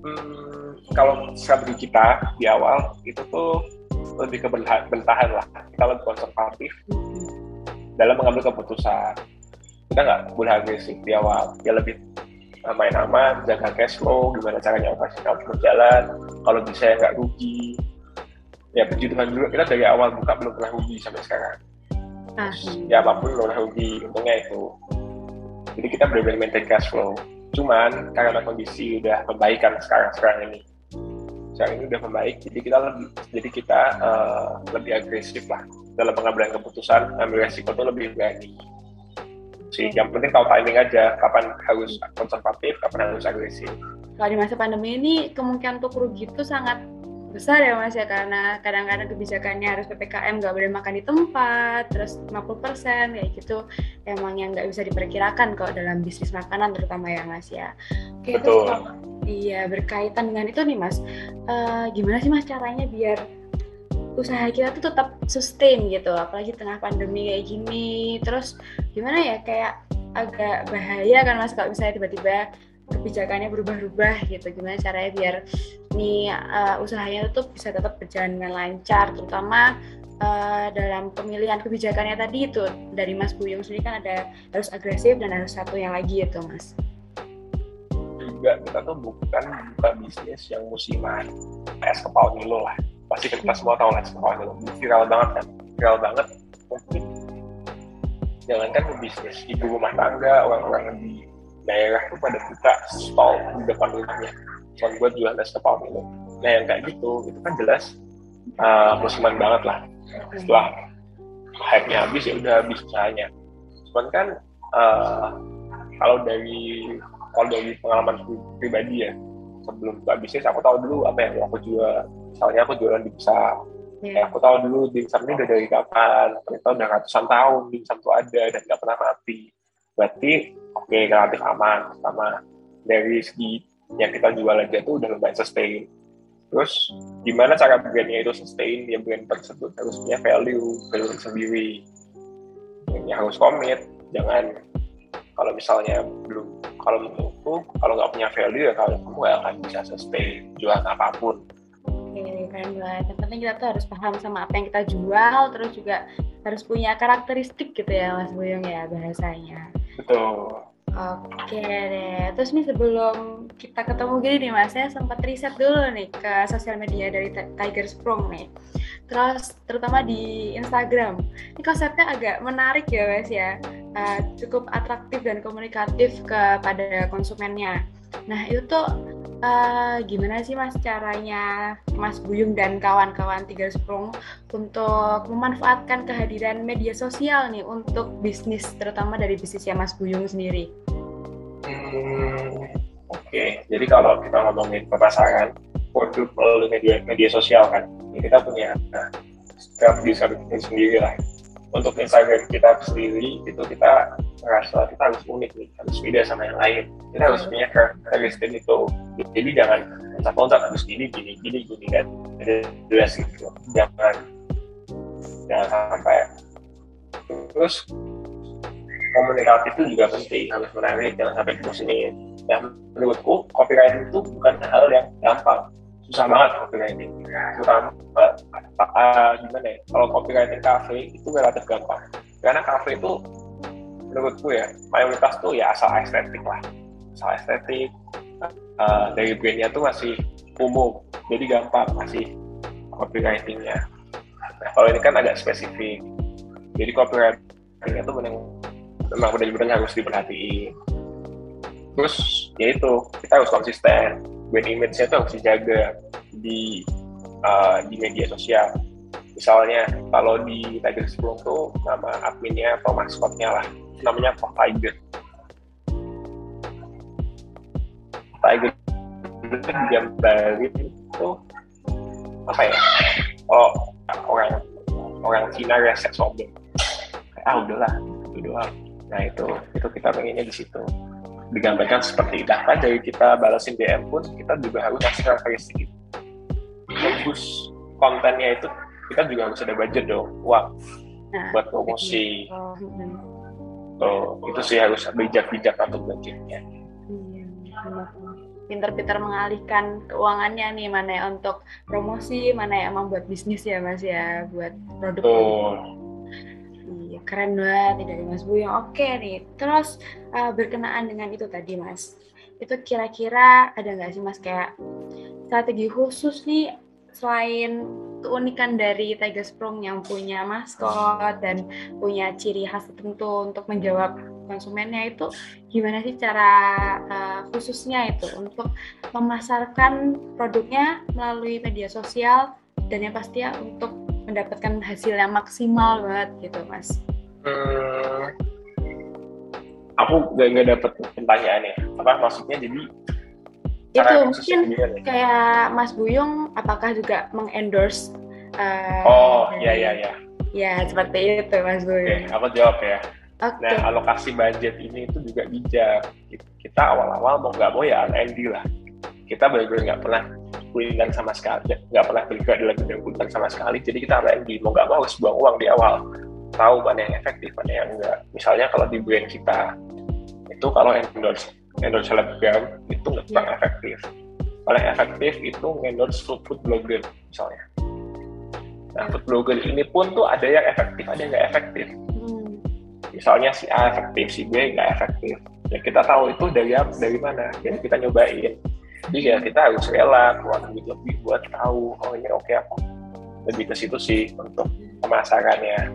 hmm, 0.07 0.79
kalau 0.95 1.35
strategi 1.35 1.91
kita 1.91 2.23
di 2.39 2.47
awal 2.47 2.95
itu 3.03 3.23
tuh 3.35 3.59
lebih 4.23 4.47
ke 4.47 4.49
bertahan 4.51 5.31
lah. 5.35 5.47
Kita 5.75 5.85
lebih 5.91 6.05
konservatif 6.07 6.71
dalam 7.99 8.15
mengambil 8.19 8.55
keputusan 8.55 9.34
kita 9.91 10.01
nggak 10.01 10.21
boleh 10.35 10.53
agresif 10.53 10.97
di 11.05 11.13
awal. 11.13 11.57
Ya 11.67 11.73
lebih 11.77 11.99
main 12.73 12.95
aman 12.97 13.45
jaga 13.45 13.69
cash 13.77 14.01
flow 14.01 14.33
gimana 14.41 14.57
caranya 14.57 14.97
operasional 14.97 15.37
berjalan 15.45 16.03
kalau 16.41 16.61
bisa 16.65 16.85
ya 16.89 16.95
nggak 16.97 17.15
rugi. 17.21 17.77
Ya 18.75 18.83
puji 18.89 19.07
Tuhan 19.13 19.31
dulu 19.31 19.47
kita 19.53 19.65
dari 19.69 19.85
awal 19.87 20.17
buka 20.17 20.33
belum 20.41 20.53
pernah 20.57 20.71
rugi 20.75 20.97
sampai 20.99 21.23
sekarang. 21.23 21.59
Ah. 22.35 22.51
ya 22.91 22.99
apa 22.99 23.23
pun 23.23 23.31
belum 23.31 23.47
pernah 23.47 23.59
rugi 23.63 23.91
untungnya 24.03 24.35
itu. 24.43 24.63
Jadi 25.75 25.87
kita 25.91 26.05
benar-benar 26.11 26.39
maintain 26.43 26.67
cash 26.67 26.91
flow. 26.91 27.15
Cuman 27.55 28.11
karena 28.11 28.43
kondisi 28.43 28.99
udah 28.99 29.23
membaikan 29.31 29.79
sekarang 29.79 30.11
sekarang 30.19 30.39
ini, 30.51 30.61
sekarang 31.55 31.73
ini 31.79 31.85
udah 31.87 32.01
membaik, 32.03 32.37
jadi 32.43 32.59
kita 32.67 32.77
lebih 32.83 33.07
jadi 33.31 33.49
kita 33.55 33.81
uh, 34.03 34.51
lebih 34.75 34.93
agresif 34.99 35.47
lah 35.47 35.63
dalam 35.95 36.11
pengambilan 36.19 36.51
keputusan, 36.59 37.15
ambil 37.23 37.47
resiko 37.47 37.71
itu 37.71 37.85
lebih 37.87 38.07
berani. 38.19 38.74
Sih, 39.75 39.91
yang 39.91 40.15
penting 40.15 40.31
tahu 40.31 40.47
timing 40.47 40.79
aja, 40.79 41.19
kapan 41.19 41.51
harus 41.67 41.99
konservatif, 42.15 42.79
kapan 42.79 43.11
harus 43.11 43.27
agresif. 43.27 43.71
Kalau 44.15 44.31
di 44.31 44.39
masa 44.39 44.55
pandemi 44.55 44.95
ini 44.95 45.15
kemungkinan 45.35 45.83
untuk 45.83 45.99
rugi 45.99 46.31
itu 46.31 46.47
sangat 46.47 46.79
besar 47.35 47.59
ya 47.59 47.75
mas 47.75 47.99
ya 47.99 48.07
karena 48.07 48.63
kadang-kadang 48.63 49.11
kebijakannya 49.11 49.67
harus 49.67 49.91
ppkm 49.91 50.39
nggak 50.39 50.55
boleh 50.55 50.71
makan 50.71 50.95
di 50.95 51.03
tempat 51.03 51.91
terus 51.91 52.23
50% 52.31 53.19
kayak 53.19 53.31
gitu 53.35 53.67
emang 54.07 54.39
yang 54.39 54.55
nggak 54.55 54.71
bisa 54.71 54.87
diperkirakan 54.87 55.59
kok 55.59 55.75
dalam 55.75 56.07
bisnis 56.07 56.31
makanan 56.31 56.71
terutama 56.79 57.11
ya 57.11 57.27
mas 57.27 57.51
ya 57.51 57.75
oke 58.23 58.39
Betul. 58.39 58.71
terus 58.71 58.81
iya 59.27 59.67
berkaitan 59.67 60.31
dengan 60.31 60.47
itu 60.47 60.63
nih 60.63 60.79
mas 60.79 61.03
uh, 61.51 61.91
gimana 61.91 62.23
sih 62.23 62.31
mas 62.31 62.47
caranya 62.47 62.87
biar 62.87 63.19
usaha 64.15 64.47
kita 64.55 64.71
tuh 64.79 64.95
tetap 64.95 65.19
sustain 65.27 65.91
gitu 65.91 66.15
apalagi 66.15 66.55
tengah 66.55 66.79
pandemi 66.79 67.35
kayak 67.35 67.51
gini 67.51 68.23
terus 68.23 68.55
gimana 68.95 69.19
ya 69.19 69.37
kayak 69.43 69.73
agak 70.15 70.71
bahaya 70.71 71.19
kan 71.27 71.35
mas 71.43 71.53
kalau 71.53 71.75
misalnya 71.75 71.99
tiba-tiba 71.99 72.55
kebijakannya 72.91 73.49
berubah-ubah 73.51 74.29
gitu. 74.29 74.47
Gimana 74.55 74.77
caranya 74.79 75.11
biar 75.17 75.35
nih 75.95 76.31
uh, 76.31 76.83
usahanya 76.83 77.31
itu 77.31 77.43
bisa 77.51 77.73
tetap 77.73 77.97
berjalan 77.99 78.39
dengan 78.39 78.53
lancar 78.55 79.15
terutama 79.15 79.79
uh, 80.21 80.69
dalam 80.75 81.11
pemilihan 81.15 81.59
kebijakannya 81.61 82.17
tadi 82.19 82.39
itu. 82.51 82.65
Dari 82.93 83.13
Mas 83.17 83.33
Buyung 83.33 83.65
sendiri 83.65 83.83
kan 83.85 84.01
ada 84.05 84.31
harus 84.53 84.69
agresif 84.71 85.17
dan 85.19 85.33
harus 85.33 85.57
satu 85.57 85.75
yang 85.75 85.97
lagi 85.97 86.23
itu 86.23 86.39
Mas. 86.47 86.77
Juga 88.21 88.61
kita 88.61 88.79
tuh 88.85 88.97
bukan 89.01 89.45
buka 89.77 89.89
bisnis 89.99 90.43
yang 90.53 90.63
musiman 90.69 91.29
es 91.83 91.99
kepal 92.05 92.37
Milo 92.37 92.65
lah. 92.69 92.77
Pasti 93.09 93.33
kita 93.33 93.45
hmm. 93.45 93.57
semua 93.57 93.75
tahu 93.81 93.91
lah 93.93 94.01
es 94.05 94.13
kepal 94.13 94.33
Milo 94.39 94.53
viral 94.79 95.03
banget 95.09 95.29
kan? 95.41 95.47
Viral 95.81 95.97
banget. 96.01 96.27
Mungkin 96.69 97.14
jangankan 98.45 98.85
bisnis 99.01 99.45
ibu 99.49 99.77
rumah 99.77 99.93
tangga 99.97 100.45
orang-orang 100.45 101.01
di 101.01 101.13
daerah 101.65 102.01
tuh 102.13 102.19
pada 102.21 102.39
buka 102.49 102.73
stall 102.93 103.35
di 103.61 103.63
depan 103.69 103.89
rumahnya. 103.93 104.31
Cuma 104.75 104.89
buat 104.99 105.13
jualan 105.17 105.39
es 105.41 105.55
kepal 105.55 105.81
minum 105.87 106.07
nah 106.45 106.51
yang 106.61 106.69
kayak 106.69 106.85
gitu 106.93 107.25
itu 107.25 107.39
kan 107.41 107.53
jelas 107.57 107.97
uh, 108.61 109.01
musiman 109.01 109.41
banget 109.41 109.63
lah. 109.65 109.79
Setelah 110.37 110.67
hype-nya 111.73 112.05
habis 112.05 112.29
ya 112.29 112.37
udah 112.37 112.55
habis 112.61 112.79
usahanya. 112.85 113.27
Cuman 113.89 114.07
kan 114.13 114.27
uh, 114.77 115.29
kalau 115.97 116.21
dari 116.27 116.85
kalau 117.33 117.49
dari 117.49 117.73
pengalaman 117.81 118.21
pribadi 118.61 119.09
ya 119.09 119.11
sebelum 119.65 120.05
buka 120.05 120.21
bisnis 120.21 120.45
aku 120.45 120.61
tahu 120.61 120.77
dulu 120.85 121.09
apa 121.09 121.19
yang 121.25 121.41
aku 121.49 121.57
jual. 121.65 122.05
Misalnya 122.37 122.61
aku 122.67 122.73
jualan 122.77 123.03
di 123.07 123.11
besar 123.15 123.57
yeah. 124.05 124.29
aku 124.29 124.37
tahu 124.37 124.69
dulu 124.69 124.93
dimsum 124.93 125.25
ini 125.25 125.33
udah 125.41 125.49
dari 125.49 125.67
kapan 125.67 126.29
ternyata 126.45 126.69
udah 126.77 126.87
ratusan 126.99 127.25
tahun 127.25 127.63
dimsum 127.73 127.97
itu 128.01 128.11
ada 128.13 128.43
dan 128.53 128.61
nggak 128.69 128.81
pernah 128.81 128.97
mati. 129.01 129.39
Berarti 129.95 130.33
oke 130.77 130.87
okay, 130.91 131.03
relatif 131.09 131.41
aman. 131.41 131.81
Sama 132.05 132.27
dari 132.85 133.19
segi 133.25 133.53
yang 133.97 134.11
kita 134.13 134.29
jual 134.37 134.57
aja 134.57 134.79
tuh 134.85 134.95
udah 135.01 135.09
lumayan 135.17 135.37
sustain. 135.37 135.89
Terus 136.53 136.73
gimana 137.27 137.57
cara 137.57 137.81
brandnya 137.81 138.23
itu 138.23 138.33
sustain? 138.37 138.87
Ya 138.87 139.01
brand 139.01 139.27
tersebut 139.27 139.73
harus 139.75 139.97
punya 140.05 140.19
value 140.21 140.79
value 140.93 141.17
sendiri. 141.19 141.69
Yang 143.09 143.19
harus 143.19 143.37
komit. 143.41 143.81
Jangan 144.15 144.55
kalau 145.35 145.51
misalnya 145.51 146.07
belum 146.27 146.47
kalau 146.79 146.99
menurutku 147.11 147.55
kalau 147.83 147.95
nggak 147.99 148.13
punya 148.15 148.29
value 148.31 148.65
ya 148.71 148.75
kalau 148.77 148.97
kamu 149.03 149.19
nggak 149.19 149.37
akan 149.43 149.55
bisa 149.67 149.81
sustain 149.83 150.55
jualan 150.63 150.87
apa 150.87 151.11
pun 151.19 151.43
Oke, 152.15 152.47
keren 152.47 152.79
banget. 152.79 153.11
Yang 153.11 153.19
penting 153.27 153.39
kita 153.43 153.53
tuh 153.59 153.69
harus 153.75 153.85
paham 153.91 154.15
sama 154.23 154.47
apa 154.47 154.55
yang 154.55 154.67
kita 154.71 154.83
jual, 154.87 155.41
terus 155.51 155.71
juga 155.75 156.07
harus 156.47 156.63
punya 156.63 156.95
karakteristik 156.95 157.75
gitu 157.75 157.91
ya 157.91 158.15
Mas 158.15 158.31
Boyong 158.31 158.63
ya 158.63 158.87
bahasanya. 158.87 159.75
Betul. 159.99 160.63
Oke 160.95 161.59
deh, 161.59 162.31
terus 162.39 162.55
nih 162.55 162.71
sebelum 162.71 163.51
kita 163.59 163.83
ketemu 163.83 164.15
gini 164.23 164.37
nih 164.47 164.51
mas, 164.55 164.79
saya 164.79 164.87
sempat 164.95 165.19
riset 165.27 165.51
dulu 165.59 165.91
nih 165.91 166.07
ke 166.07 166.47
sosial 166.47 166.79
media 166.79 167.11
dari 167.11 167.35
Tiger 167.35 167.91
Sprung 167.91 168.31
nih. 168.31 168.47
Terus 169.11 169.59
terutama 169.67 170.07
di 170.07 170.55
Instagram, 170.55 171.19
ini 171.59 171.63
konsepnya 171.67 172.15
agak 172.15 172.47
menarik 172.47 172.87
ya 172.95 173.11
mas 173.11 173.27
ya, 173.27 173.59
uh, 173.99 174.23
cukup 174.39 174.71
atraktif 174.71 175.27
dan 175.27 175.43
komunikatif 175.43 176.15
kepada 176.31 177.11
konsumennya. 177.11 177.83
Nah 178.31 178.47
itu 178.47 178.63
tuh 178.71 178.87
uh, 179.45 179.97
gimana 180.09 180.41
sih 180.41 180.57
Mas 180.57 180.75
caranya 180.81 181.77
Mas 181.95 182.17
Buyung 182.19 182.57
dan 182.57 182.81
kawan-kawan 182.81 183.45
Tiga 183.45 183.69
Sprung 183.69 184.11
untuk 184.51 185.29
memanfaatkan 185.29 186.09
kehadiran 186.09 186.65
media 186.65 186.97
sosial 186.97 187.53
nih 187.53 187.63
untuk 187.63 188.09
bisnis, 188.25 188.65
terutama 188.81 189.21
dari 189.21 189.37
bisnisnya 189.37 189.77
Mas 189.77 189.93
Buyung 189.95 190.25
sendiri? 190.25 190.73
Hmm, 191.65 192.73
Oke, 193.13 193.31
okay. 193.31 193.49
jadi 193.69 193.85
kalau 193.89 194.21
kita 194.25 194.37
ngomongin 194.51 194.89
pemasaran 194.89 195.53
produk 195.95 196.27
melalui 196.35 196.69
media 196.73 196.99
media 197.07 197.29
sosial 197.31 197.69
kan, 197.71 197.87
kita 198.17 198.41
punya 198.43 198.75
nah, 198.91 199.09
strategi 199.57 200.13
sendiri 200.59 200.99
lah 200.99 201.15
untuk 201.75 201.99
Instagram 201.99 202.47
kita 202.49 202.79
sendiri 202.87 203.43
itu 203.43 203.63
kita 203.67 204.15
merasa 204.47 204.87
kita 204.87 205.03
harus 205.11 205.23
unik 205.27 205.51
nih 205.59 205.69
harus 205.83 205.97
beda 205.99 206.21
sama 206.23 206.47
yang 206.47 206.59
lain. 206.63 206.83
Kita 207.11 207.25
harus 207.27 207.43
punya 207.51 207.67
karakteristik 207.75 208.51
itu. 208.55 208.79
Jadi 209.35 209.51
jangan 209.59 209.81
loncat-loncat 210.23 210.61
harus 210.71 210.83
gini 210.87 211.11
gini 211.11 211.35
gini 211.43 211.67
gini 211.67 211.87
kan 211.91 212.07
jelas 212.89 213.19
gitu. 213.19 213.51
Jangan. 213.75 214.15
Jangan 215.51 215.67
sampai. 215.67 216.17
Terus 217.51 217.75
komunikatif 219.15 219.73
itu 219.79 219.83
juga 219.95 220.11
penting 220.11 220.51
harus 220.51 220.71
menarik 220.75 221.15
jangan 221.15 221.35
sampai 221.39 221.55
bosenin 221.63 222.13
yang 222.51 222.75
menurutku 222.99 223.47
copywriting 223.55 224.11
itu 224.11 224.19
bukan 224.21 224.59
hal 224.67 224.85
yang 224.91 225.07
gampang 225.23 225.71
susah 226.11 226.27
banget 226.29 226.51
copywriting. 226.61 227.13
Terutama 227.57 227.89
uh, 228.81 229.33
gimana 229.41 229.67
ya? 229.69 229.79
Kalau 229.89 230.07
copywriting 230.13 230.61
cafe 230.61 230.97
itu 231.13 231.29
relatif 231.33 231.65
gampang. 231.65 232.03
Karena 232.45 232.61
cafe 232.61 232.99
itu 232.99 233.13
menurutku 234.13 234.53
ya 234.53 234.69
mayoritas 234.93 235.35
tuh 235.41 235.57
ya 235.57 235.73
asal 235.73 235.89
estetik 235.97 236.43
lah. 236.45 236.61
Asal 237.17 237.31
estetik 237.41 237.89
uh, 238.79 239.15
dari 239.17 239.33
brandnya 239.39 239.69
tuh 239.73 239.83
masih 239.89 240.15
umum. 240.61 241.01
Jadi 241.33 241.45
gampang 241.49 241.89
masih 241.97 242.37
copywritingnya. 242.93 243.89
Nah 244.61 244.71
kalau 244.77 244.93
ini 244.93 245.01
kan 245.01 245.17
agak 245.17 245.41
spesifik. 245.41 246.05
Jadi 246.77 246.91
copywritingnya 246.93 248.03
tuh 248.05 248.15
memang 248.21 248.45
memang 249.15 249.31
benar-benar 249.33 249.81
harus 249.81 249.97
diperhatiin. 249.97 250.75
Terus 251.95 252.15
ya 252.59 252.75
itu 252.75 252.93
kita 253.23 253.33
harus 253.41 253.51
konsisten 253.55 254.34
brand 254.51 254.69
image-nya 254.69 255.07
tuh 255.09 255.25
harus 255.25 255.33
dijaga 255.37 255.97
di 256.41 256.85
uh, 257.45 257.85
di 257.89 257.97
media 258.01 258.29
sosial. 258.29 258.73
Misalnya 259.35 259.87
kalau 260.15 260.39
di 260.47 260.79
Tiger 260.79 261.07
Sprung 261.11 261.39
tuh 261.43 261.75
nama 261.83 262.11
adminnya 262.23 262.79
atau 262.79 262.95
maskotnya 262.95 263.51
lah, 263.51 263.67
namanya 264.03 264.31
Pop 264.39 264.55
Tiger. 264.55 264.95
Tiger 268.45 268.71
itu 269.45 269.71
digambarin 269.71 270.73
itu 270.77 271.29
apa 272.47 272.63
ya? 272.63 272.77
Oh 273.49 273.73
orang 274.29 274.61
orang 275.25 275.45
Cina 275.57 275.81
resek 275.81 276.13
sombong. 276.15 276.51
Ah 277.45 277.61
udahlah, 277.61 277.93
itu 278.33 278.39
doang. 278.49 278.73
Nah 279.11 279.21
itu 279.27 279.47
itu 279.77 279.87
kita 279.99 280.09
pengennya 280.15 280.45
di 280.47 280.55
situ 280.55 280.81
digambarkan 281.55 282.03
seperti 282.03 282.43
itu. 282.43 282.51
Bahkan 282.51 282.77
dari 282.83 282.99
kita 283.01 283.39
balasin 283.39 283.79
DM 283.79 284.11
pun 284.11 284.23
kita 284.35 284.59
juga 284.59 284.79
harus 284.91 284.99
kasih 285.01 285.23
karakteristik 285.23 285.77
itu. 285.87 285.95
Bagus 286.91 287.43
kontennya 287.97 288.59
itu 288.59 288.69
kita 289.15 289.23
juga 289.31 289.43
harus 289.49 289.61
ada 289.63 289.75
budget 289.79 290.05
dong, 290.11 290.29
uang 290.43 290.67
nah, 291.31 291.49
buat 291.55 291.67
promosi. 291.71 292.51
Oh, 292.51 292.75
oh, 294.03 294.51
itu 294.51 294.61
sih 294.67 294.79
harus 294.83 295.07
bijak-bijak 295.15 295.79
untuk 295.79 296.03
budgetnya. 296.11 296.61
Iya, 297.09 297.45
pinter-pinter 298.67 299.21
mengalihkan 299.21 300.03
keuangannya 300.09 300.67
nih 300.75 300.89
mana 300.91 301.11
ya 301.13 301.23
untuk 301.31 301.63
promosi, 301.85 302.51
mana 302.57 302.75
ya 302.81 302.85
emang 302.91 303.13
buat 303.13 303.29
bisnis 303.29 303.63
ya 303.63 303.79
mas 303.79 304.03
ya, 304.03 304.49
buat 304.51 304.73
produk. 304.99 305.23
Oh 305.23 306.04
keren 307.23 307.55
banget 307.55 308.11
dari 308.11 308.23
Mas 308.27 308.43
Bu 308.43 308.59
yang 308.59 308.91
oke 308.91 309.07
nih. 309.23 309.47
Terus 309.55 310.03
uh, 310.35 310.51
berkenaan 310.51 311.07
dengan 311.07 311.31
itu 311.31 311.47
tadi 311.47 311.79
Mas, 311.79 312.19
itu 312.59 312.75
kira-kira 312.83 313.71
ada 313.75 313.91
nggak 313.95 314.11
sih 314.15 314.23
Mas 314.23 314.43
kayak 314.43 314.75
strategi 315.47 315.87
khusus 315.87 316.43
nih 316.49 316.75
selain 317.15 317.87
keunikan 318.27 318.75
dari 318.75 319.15
Tiger 319.15 319.47
Sprung 319.47 319.87
yang 319.87 320.03
punya 320.03 320.43
maskot 320.43 321.39
dan 321.39 321.63
punya 322.03 322.35
ciri 322.35 322.67
khas 322.67 322.91
tertentu 322.91 323.47
untuk 323.47 323.71
menjawab 323.71 324.19
konsumennya 324.51 325.15
itu 325.15 325.31
gimana 325.71 326.03
sih 326.03 326.19
cara 326.19 326.53
uh, 327.07 327.41
khususnya 327.55 328.11
itu 328.11 328.29
untuk 328.35 328.73
memasarkan 329.15 330.19
produknya 330.35 331.07
melalui 331.15 331.63
media 331.63 331.87
sosial 331.87 332.59
dan 332.91 333.07
yang 333.07 333.15
pasti 333.15 333.47
ya 333.47 333.55
untuk 333.57 334.04
mendapatkan 334.35 334.83
hasil 334.83 335.15
yang 335.15 335.31
maksimal 335.31 336.03
banget 336.03 336.51
gitu 336.51 336.59
mas. 336.67 336.99
Hmm, 337.47 338.35
aku 339.95 340.35
gak, 340.35 340.51
gak 340.59 340.67
dapet 340.75 340.91
pertanyaannya. 341.15 341.75
Apa 342.03 342.19
maksudnya? 342.19 342.59
Jadi 342.59 342.83
itu 343.95 344.15
mungkin 344.27 344.59
kayak 345.07 345.71
Mas 345.71 345.95
Buyung 345.95 346.51
apakah 346.59 346.99
juga 346.99 347.31
mengendorse 347.31 348.11
uh, 348.59 349.07
oh 349.07 349.55
iya 349.63 349.71
iya 349.71 349.91
iya. 350.03 350.13
Ya 350.51 350.75
seperti 350.83 351.47
itu 351.47 351.57
Mas 351.63 351.87
Buyung. 351.87 352.27
oke 352.27 352.35
aku 352.35 352.47
jawab 352.59 352.83
ya. 352.83 352.99
Okay. 353.39 353.63
nah 353.63 353.91
alokasi 353.91 354.35
budget 354.35 354.75
ini 354.83 355.07
itu 355.07 355.19
juga 355.31 355.47
bijak. 355.47 356.11
Kita 356.59 356.83
awal-awal 356.83 357.39
mau 357.39 357.55
nggak 357.55 357.71
mau 357.71 357.87
ya 357.87 358.11
R&D 358.11 358.51
lah. 358.51 358.67
Kita 359.31 359.47
benar-benar 359.47 359.83
nggak 359.95 360.01
pernah 360.03 360.23
kulinan 360.75 361.09
sama 361.15 361.31
sekali. 361.31 361.79
Nggak 361.95 362.05
pernah 362.11 362.25
bergerak 362.27 362.59
dalam 362.59 362.77
bidang 362.83 363.01
kulinan 363.07 363.29
sama 363.31 363.47
sekali. 363.47 363.79
Jadi 363.79 363.99
kita 364.03 364.19
R&D 364.19 364.59
mau 364.67 364.75
nggak 364.75 364.87
mau 364.91 364.99
harus 364.99 365.15
buang 365.23 365.37
uang 365.39 365.57
di 365.63 365.67
awal. 365.71 365.95
Tahu 366.55 366.77
mana 366.83 367.07
yang 367.07 367.15
efektif 367.19 367.51
mana 367.59 367.73
yang 367.73 367.89
enggak 367.99 368.17
misalnya 368.31 368.67
kalau 368.71 368.87
di 368.87 368.99
brand 369.03 369.27
kita 369.27 369.75
itu 370.55 370.67
kalau 370.71 370.95
endorse 370.95 371.51
endorse 371.83 372.07
selebgram 372.07 372.63
itu 372.91 373.07
nggak 373.07 373.27
kurang 373.31 373.47
yeah. 373.47 373.57
efektif. 373.59 373.97
Paling 374.65 374.85
efektif 374.87 375.33
itu 375.43 375.69
endorse 375.83 376.19
food, 376.23 376.41
food 376.47 376.59
blogger 376.63 377.03
misalnya. 377.31 377.63
Nah 378.95 379.05
food 379.11 379.25
blogger 379.27 379.59
ini 379.67 379.83
pun 379.91 380.15
tuh 380.15 380.27
ada 380.31 380.47
yang 380.47 380.63
efektif 380.67 381.05
ada 381.07 381.21
yang 381.23 381.31
nggak 381.31 381.47
efektif. 381.55 381.87
Hmm. 382.15 382.59
misalnya 383.15 383.51
si 383.55 383.71
A 383.71 383.95
efektif 383.95 384.27
si 384.31 384.43
B 384.47 384.75
nggak 384.75 384.89
efektif. 384.99 385.37
Ya 385.75 385.79
kita 385.83 386.07
tahu 386.07 386.31
itu 386.31 386.45
dari 386.55 386.71
dari 386.75 387.19
mana. 387.19 387.51
Jadi 387.63 387.83
kita 387.83 387.99
nyobain 387.99 388.55
jadi 389.13 389.21
ya 389.21 389.37
kita 389.43 389.61
harus 389.73 389.85
rela 389.93 390.39
keluar 390.41 390.61
duit 390.71 390.85
lebih 390.89 391.15
buat 391.21 391.43
tahu 391.53 391.97
oh 391.99 392.13
ini 392.17 392.29
oke 392.33 392.45
okay 392.45 392.61
apa 392.61 392.95
lebih 393.49 393.73
ke 393.73 393.75
situ 393.77 393.97
sih 394.01 394.23
untuk 394.41 394.69
pemasarannya. 395.05 395.93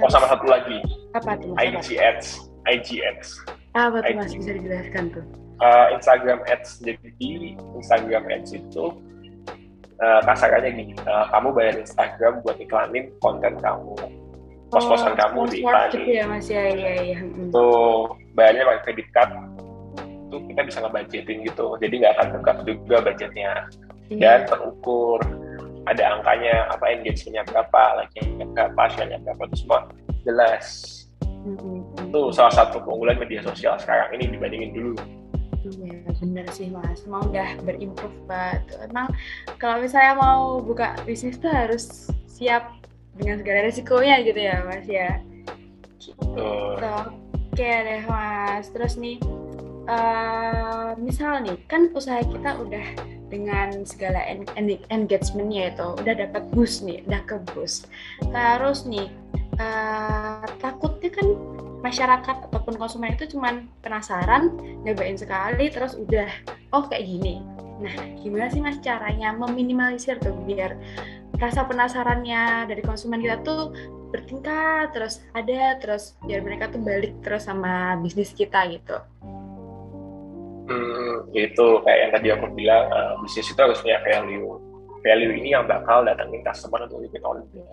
Oh 0.00 0.10
sama 0.12 0.28
satu 0.28 0.46
lagi. 0.48 0.80
Apa 1.16 1.36
tuh 1.40 1.52
IG 1.56 1.96
ads 1.96 2.48
IG 2.68 3.00
ads. 3.04 3.40
Apa 3.76 4.00
tuh 4.04 4.14
mas? 4.16 4.32
Bisa 4.32 4.52
dijelaskan 4.56 5.04
tuh? 5.12 5.24
Uh, 5.60 5.92
Instagram 5.96 6.40
ads. 6.48 6.80
Jadi 6.84 7.56
Instagram 7.76 8.24
ads 8.28 8.52
itu 8.52 8.84
uh, 10.00 10.20
kasarannya 10.24 10.70
gini. 10.72 10.94
Uh, 11.04 11.28
kamu 11.32 11.48
bayar 11.56 11.74
Instagram 11.80 12.40
buat 12.44 12.56
iklanin 12.60 13.12
konten 13.20 13.56
kamu. 13.60 13.96
Pos-posan 14.68 15.16
oh, 15.16 15.20
kamu 15.20 15.40
di 15.48 15.56
iklanin 15.64 15.92
gitu 15.96 16.12
ya 16.12 16.24
mas? 16.28 16.48
Ya 16.48 16.64
iya 16.68 16.92
iya 17.00 17.18
tuh 17.48 18.12
bayarnya 18.36 18.68
pakai 18.68 18.82
kredit 18.92 19.08
card 19.16 19.32
itu 20.28 20.36
kita 20.52 20.60
bisa 20.68 20.78
ngebudgetin 20.84 21.38
gitu 21.48 21.66
jadi 21.80 21.94
nggak 22.04 22.12
akan 22.20 22.28
tegak 22.36 22.58
juga 22.68 22.96
budgetnya 23.00 23.52
iya. 24.12 24.20
dan 24.20 24.38
terukur 24.44 25.18
ada 25.88 26.04
angkanya 26.20 26.68
apa 26.68 26.84
engagementnya 26.92 27.42
berapa 27.48 27.82
like-nya 28.04 28.44
berapa 28.52 28.82
share-nya 28.92 29.18
berapa 29.24 29.42
itu 29.48 29.56
semua 29.64 29.88
jelas 30.28 30.64
mm-hmm. 31.24 32.12
itu 32.12 32.20
salah 32.36 32.52
satu 32.52 32.84
keunggulan 32.84 33.16
media 33.16 33.40
sosial 33.40 33.80
sekarang 33.80 34.12
ini 34.20 34.28
dibandingin 34.36 34.72
dulu 34.76 35.00
Iya 35.68 36.00
benar 36.22 36.46
sih 36.54 36.72
mas, 36.72 37.04
emang 37.04 37.28
udah 37.28 37.60
berimprove 37.60 38.14
banget. 38.24 38.62
Emang 38.88 39.12
kalau 39.60 39.82
misalnya 39.82 40.16
mau 40.16 40.62
buka 40.64 40.96
bisnis 41.04 41.36
tuh 41.36 41.50
harus 41.50 42.08
siap 42.24 42.72
dengan 43.18 43.42
segala 43.42 43.66
resikonya 43.68 44.22
gitu 44.24 44.38
ya 44.38 44.64
mas 44.64 44.86
ya. 44.88 45.20
Gitu. 46.00 46.24
Oke 46.78 47.20
okay 47.52 47.74
deh 47.84 48.02
mas. 48.06 48.70
Terus 48.70 48.96
nih, 48.96 49.20
uh, 49.88 50.92
misal 51.00 51.40
nih 51.42 51.56
kan 51.66 51.88
usaha 51.96 52.20
kita 52.22 52.60
udah 52.60 52.86
dengan 53.28 53.84
segala 53.84 54.24
engagementnya 54.88 55.72
itu 55.72 55.86
udah 56.00 56.14
dapat 56.16 56.42
boost 56.52 56.84
nih, 56.84 57.04
udah 57.08 57.22
ke 57.28 57.36
boost. 57.52 57.88
Terus 58.24 58.88
nih 58.88 59.08
uh, 59.60 60.44
takutnya 60.60 61.12
kan 61.12 61.28
masyarakat 61.84 62.36
ataupun 62.50 62.74
konsumen 62.80 63.14
itu 63.14 63.36
cuman 63.36 63.68
penasaran, 63.84 64.50
nyobain 64.82 65.16
sekali, 65.16 65.68
terus 65.70 65.94
udah 65.94 66.28
oh 66.72 66.84
kayak 66.88 67.04
gini. 67.06 67.44
Nah, 67.78 67.94
gimana 68.18 68.50
sih 68.50 68.58
mas 68.58 68.82
caranya 68.82 69.30
meminimalisir 69.30 70.18
tuh 70.18 70.34
biar 70.42 70.74
rasa 71.38 71.62
penasarannya 71.62 72.66
dari 72.66 72.82
konsumen 72.82 73.22
kita 73.22 73.38
tuh 73.46 73.70
bertingkat 74.10 74.90
terus 74.90 75.22
ada 75.36 75.78
terus 75.78 76.18
biar 76.26 76.42
mereka 76.42 76.72
tuh 76.72 76.82
balik 76.82 77.14
terus 77.22 77.46
sama 77.46 77.94
bisnis 78.02 78.34
kita 78.34 78.66
gitu. 78.74 78.98
Hmm, 80.68 81.32
itu 81.32 81.66
kayak 81.82 81.98
yang 81.98 82.12
tadi 82.12 82.28
aku 82.32 82.46
bilang 82.52 82.84
uh, 82.92 83.16
bisnis 83.24 83.50
itu 83.50 83.60
harus 83.60 83.80
punya 83.80 83.98
value. 84.04 84.60
Value 85.02 85.32
ini 85.40 85.56
yang 85.56 85.64
bakal 85.64 86.04
datangin 86.04 86.44
customer 86.44 86.84
untuk 86.84 87.00
repeat 87.00 87.24
order 87.24 87.64